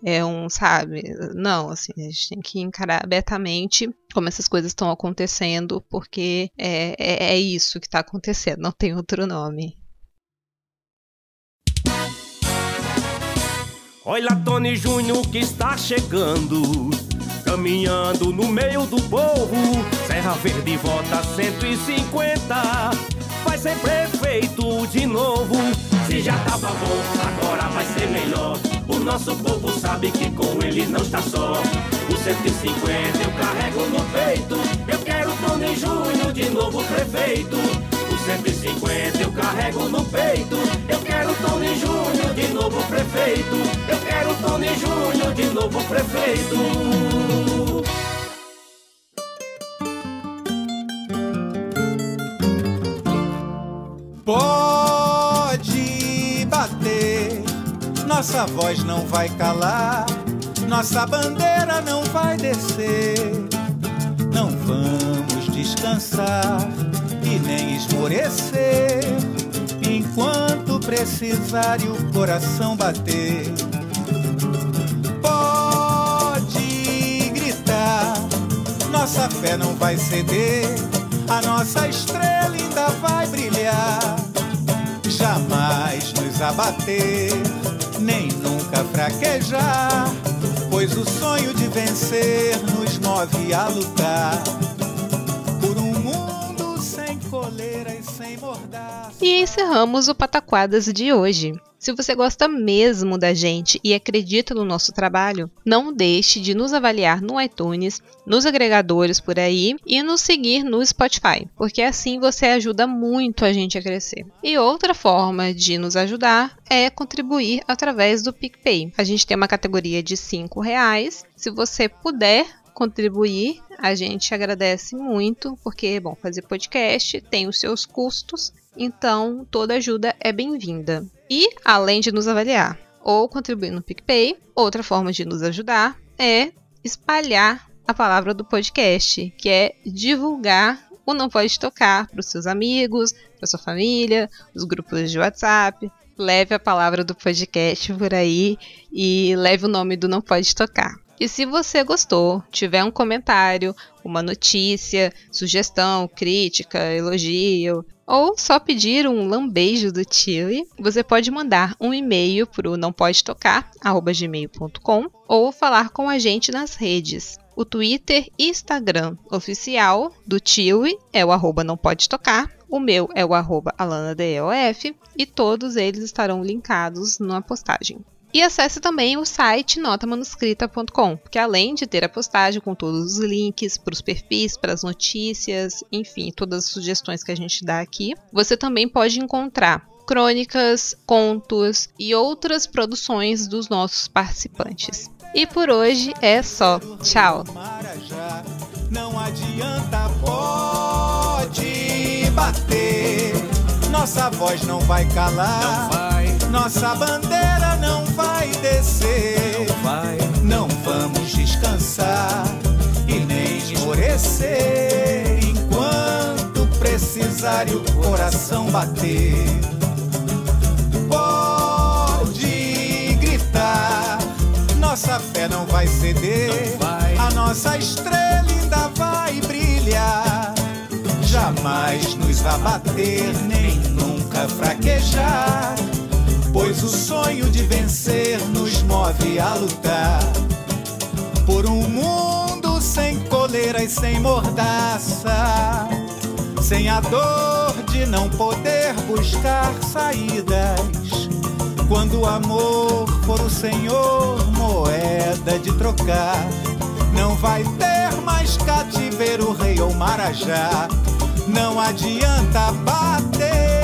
[0.03, 1.03] é um, sabe?
[1.35, 6.95] Não, assim, a gente tem que encarar abertamente como essas coisas estão acontecendo, porque é,
[6.97, 9.77] é, é isso que está acontecendo, não tem outro nome.
[14.03, 16.89] Olha Tony Júnior que está chegando,
[17.45, 19.55] caminhando no meio do povo.
[20.07, 22.55] Serra Verde vota 150,
[23.45, 25.55] vai ser prefeito de novo.
[26.07, 28.57] Se já tava bom, agora vai ser melhor.
[28.87, 31.61] O nosso povo sabe que com ele não está só.
[32.09, 34.55] O 150 eu carrego no peito.
[34.91, 37.57] Eu quero Tony Júnior de novo prefeito.
[38.21, 40.55] O 150 eu carrego no peito.
[40.87, 43.55] Eu quero Tony Júnior de novo prefeito.
[43.87, 46.55] Eu quero Tony Júnior de novo prefeito.
[54.23, 55.65] Pode
[56.47, 57.43] bater,
[58.05, 60.05] nossa voz não vai calar,
[60.67, 63.15] nossa bandeira não vai descer.
[64.31, 66.69] Não vamos descansar
[67.23, 69.01] e nem esmorecer
[69.87, 73.45] enquanto precisar e o coração bater.
[75.21, 76.59] Pode
[77.33, 78.13] gritar,
[78.91, 80.67] nossa fé não vai ceder,
[81.27, 84.15] a nossa estrela ainda vai brilhar.
[85.07, 87.31] Jamais nos abater,
[87.99, 90.09] nem nunca fraquejar,
[90.69, 94.41] pois o sonho de vencer nos move a lutar.
[99.21, 101.53] E encerramos o Pataquadas de hoje.
[101.81, 106.73] Se você gosta mesmo da gente e acredita no nosso trabalho, não deixe de nos
[106.73, 112.45] avaliar no iTunes, nos agregadores por aí e nos seguir no Spotify, porque assim você
[112.45, 114.27] ajuda muito a gente a crescer.
[114.43, 118.93] E outra forma de nos ajudar é contribuir através do PicPay.
[118.95, 121.25] A gente tem uma categoria de R$ reais.
[121.35, 122.45] Se você puder
[122.81, 129.75] contribuir, a gente agradece muito, porque, bom, fazer podcast tem os seus custos, então toda
[129.75, 131.05] ajuda é bem-vinda.
[131.29, 136.51] E, além de nos avaliar ou contribuir no PicPay, outra forma de nos ajudar é
[136.83, 142.47] espalhar a palavra do podcast, que é divulgar o Não Pode Tocar para os seus
[142.47, 145.91] amigos, para sua família, os grupos de WhatsApp.
[146.17, 148.57] Leve a palavra do podcast por aí
[148.91, 151.00] e leve o nome do Não Pode Tocar.
[151.21, 159.07] E se você gostou, tiver um comentário, uma notícia, sugestão, crítica, elogio, ou só pedir
[159.07, 166.09] um lambejo do Chile, você pode mandar um e-mail para o nãopodetocar@gmail.com ou falar com
[166.09, 167.37] a gente nas redes.
[167.55, 173.07] O Twitter e Instagram oficial do Chile é o arroba não pode tocar, o meu
[173.13, 178.03] é o arroba alanadeof e todos eles estarão linkados na postagem.
[178.33, 183.19] E acesse também o site notamanuscrita.com, que além de ter a postagem com todos os
[183.19, 187.81] links para os perfis, para as notícias, enfim, todas as sugestões que a gente dá
[187.81, 195.09] aqui, você também pode encontrar crônicas, contos e outras produções dos nossos participantes.
[195.33, 196.79] E por hoje é só.
[197.01, 197.45] Tchau!
[198.89, 201.81] Não adianta, pode
[202.31, 203.50] bater.
[203.91, 205.61] Nossa voz não vai calar.
[205.61, 206.37] Não vai.
[206.49, 209.67] Nossa bandeira não vai descer.
[209.67, 210.17] Não vai.
[210.41, 212.43] Não vamos descansar
[213.07, 219.35] e nem esmorecer enquanto precisar e o coração bater.
[221.09, 222.47] Pode
[223.19, 224.19] gritar,
[224.77, 226.71] nossa fé não vai ceder.
[226.71, 227.15] Não vai.
[227.17, 229.00] A nossa estrela ainda vai.
[231.61, 235.75] Jamais nos abater, nem nunca fraquejar.
[236.51, 240.23] Pois o sonho de vencer nos move a lutar
[241.45, 245.87] por um mundo sem coleiras, sem mordaça,
[246.63, 251.29] sem a dor de não poder buscar saídas.
[251.87, 256.43] Quando o amor for o Senhor, moeda de trocar,
[257.13, 260.87] não vai ter mais cativeiro, rei ou marajá.
[261.53, 263.80] Não adianta bater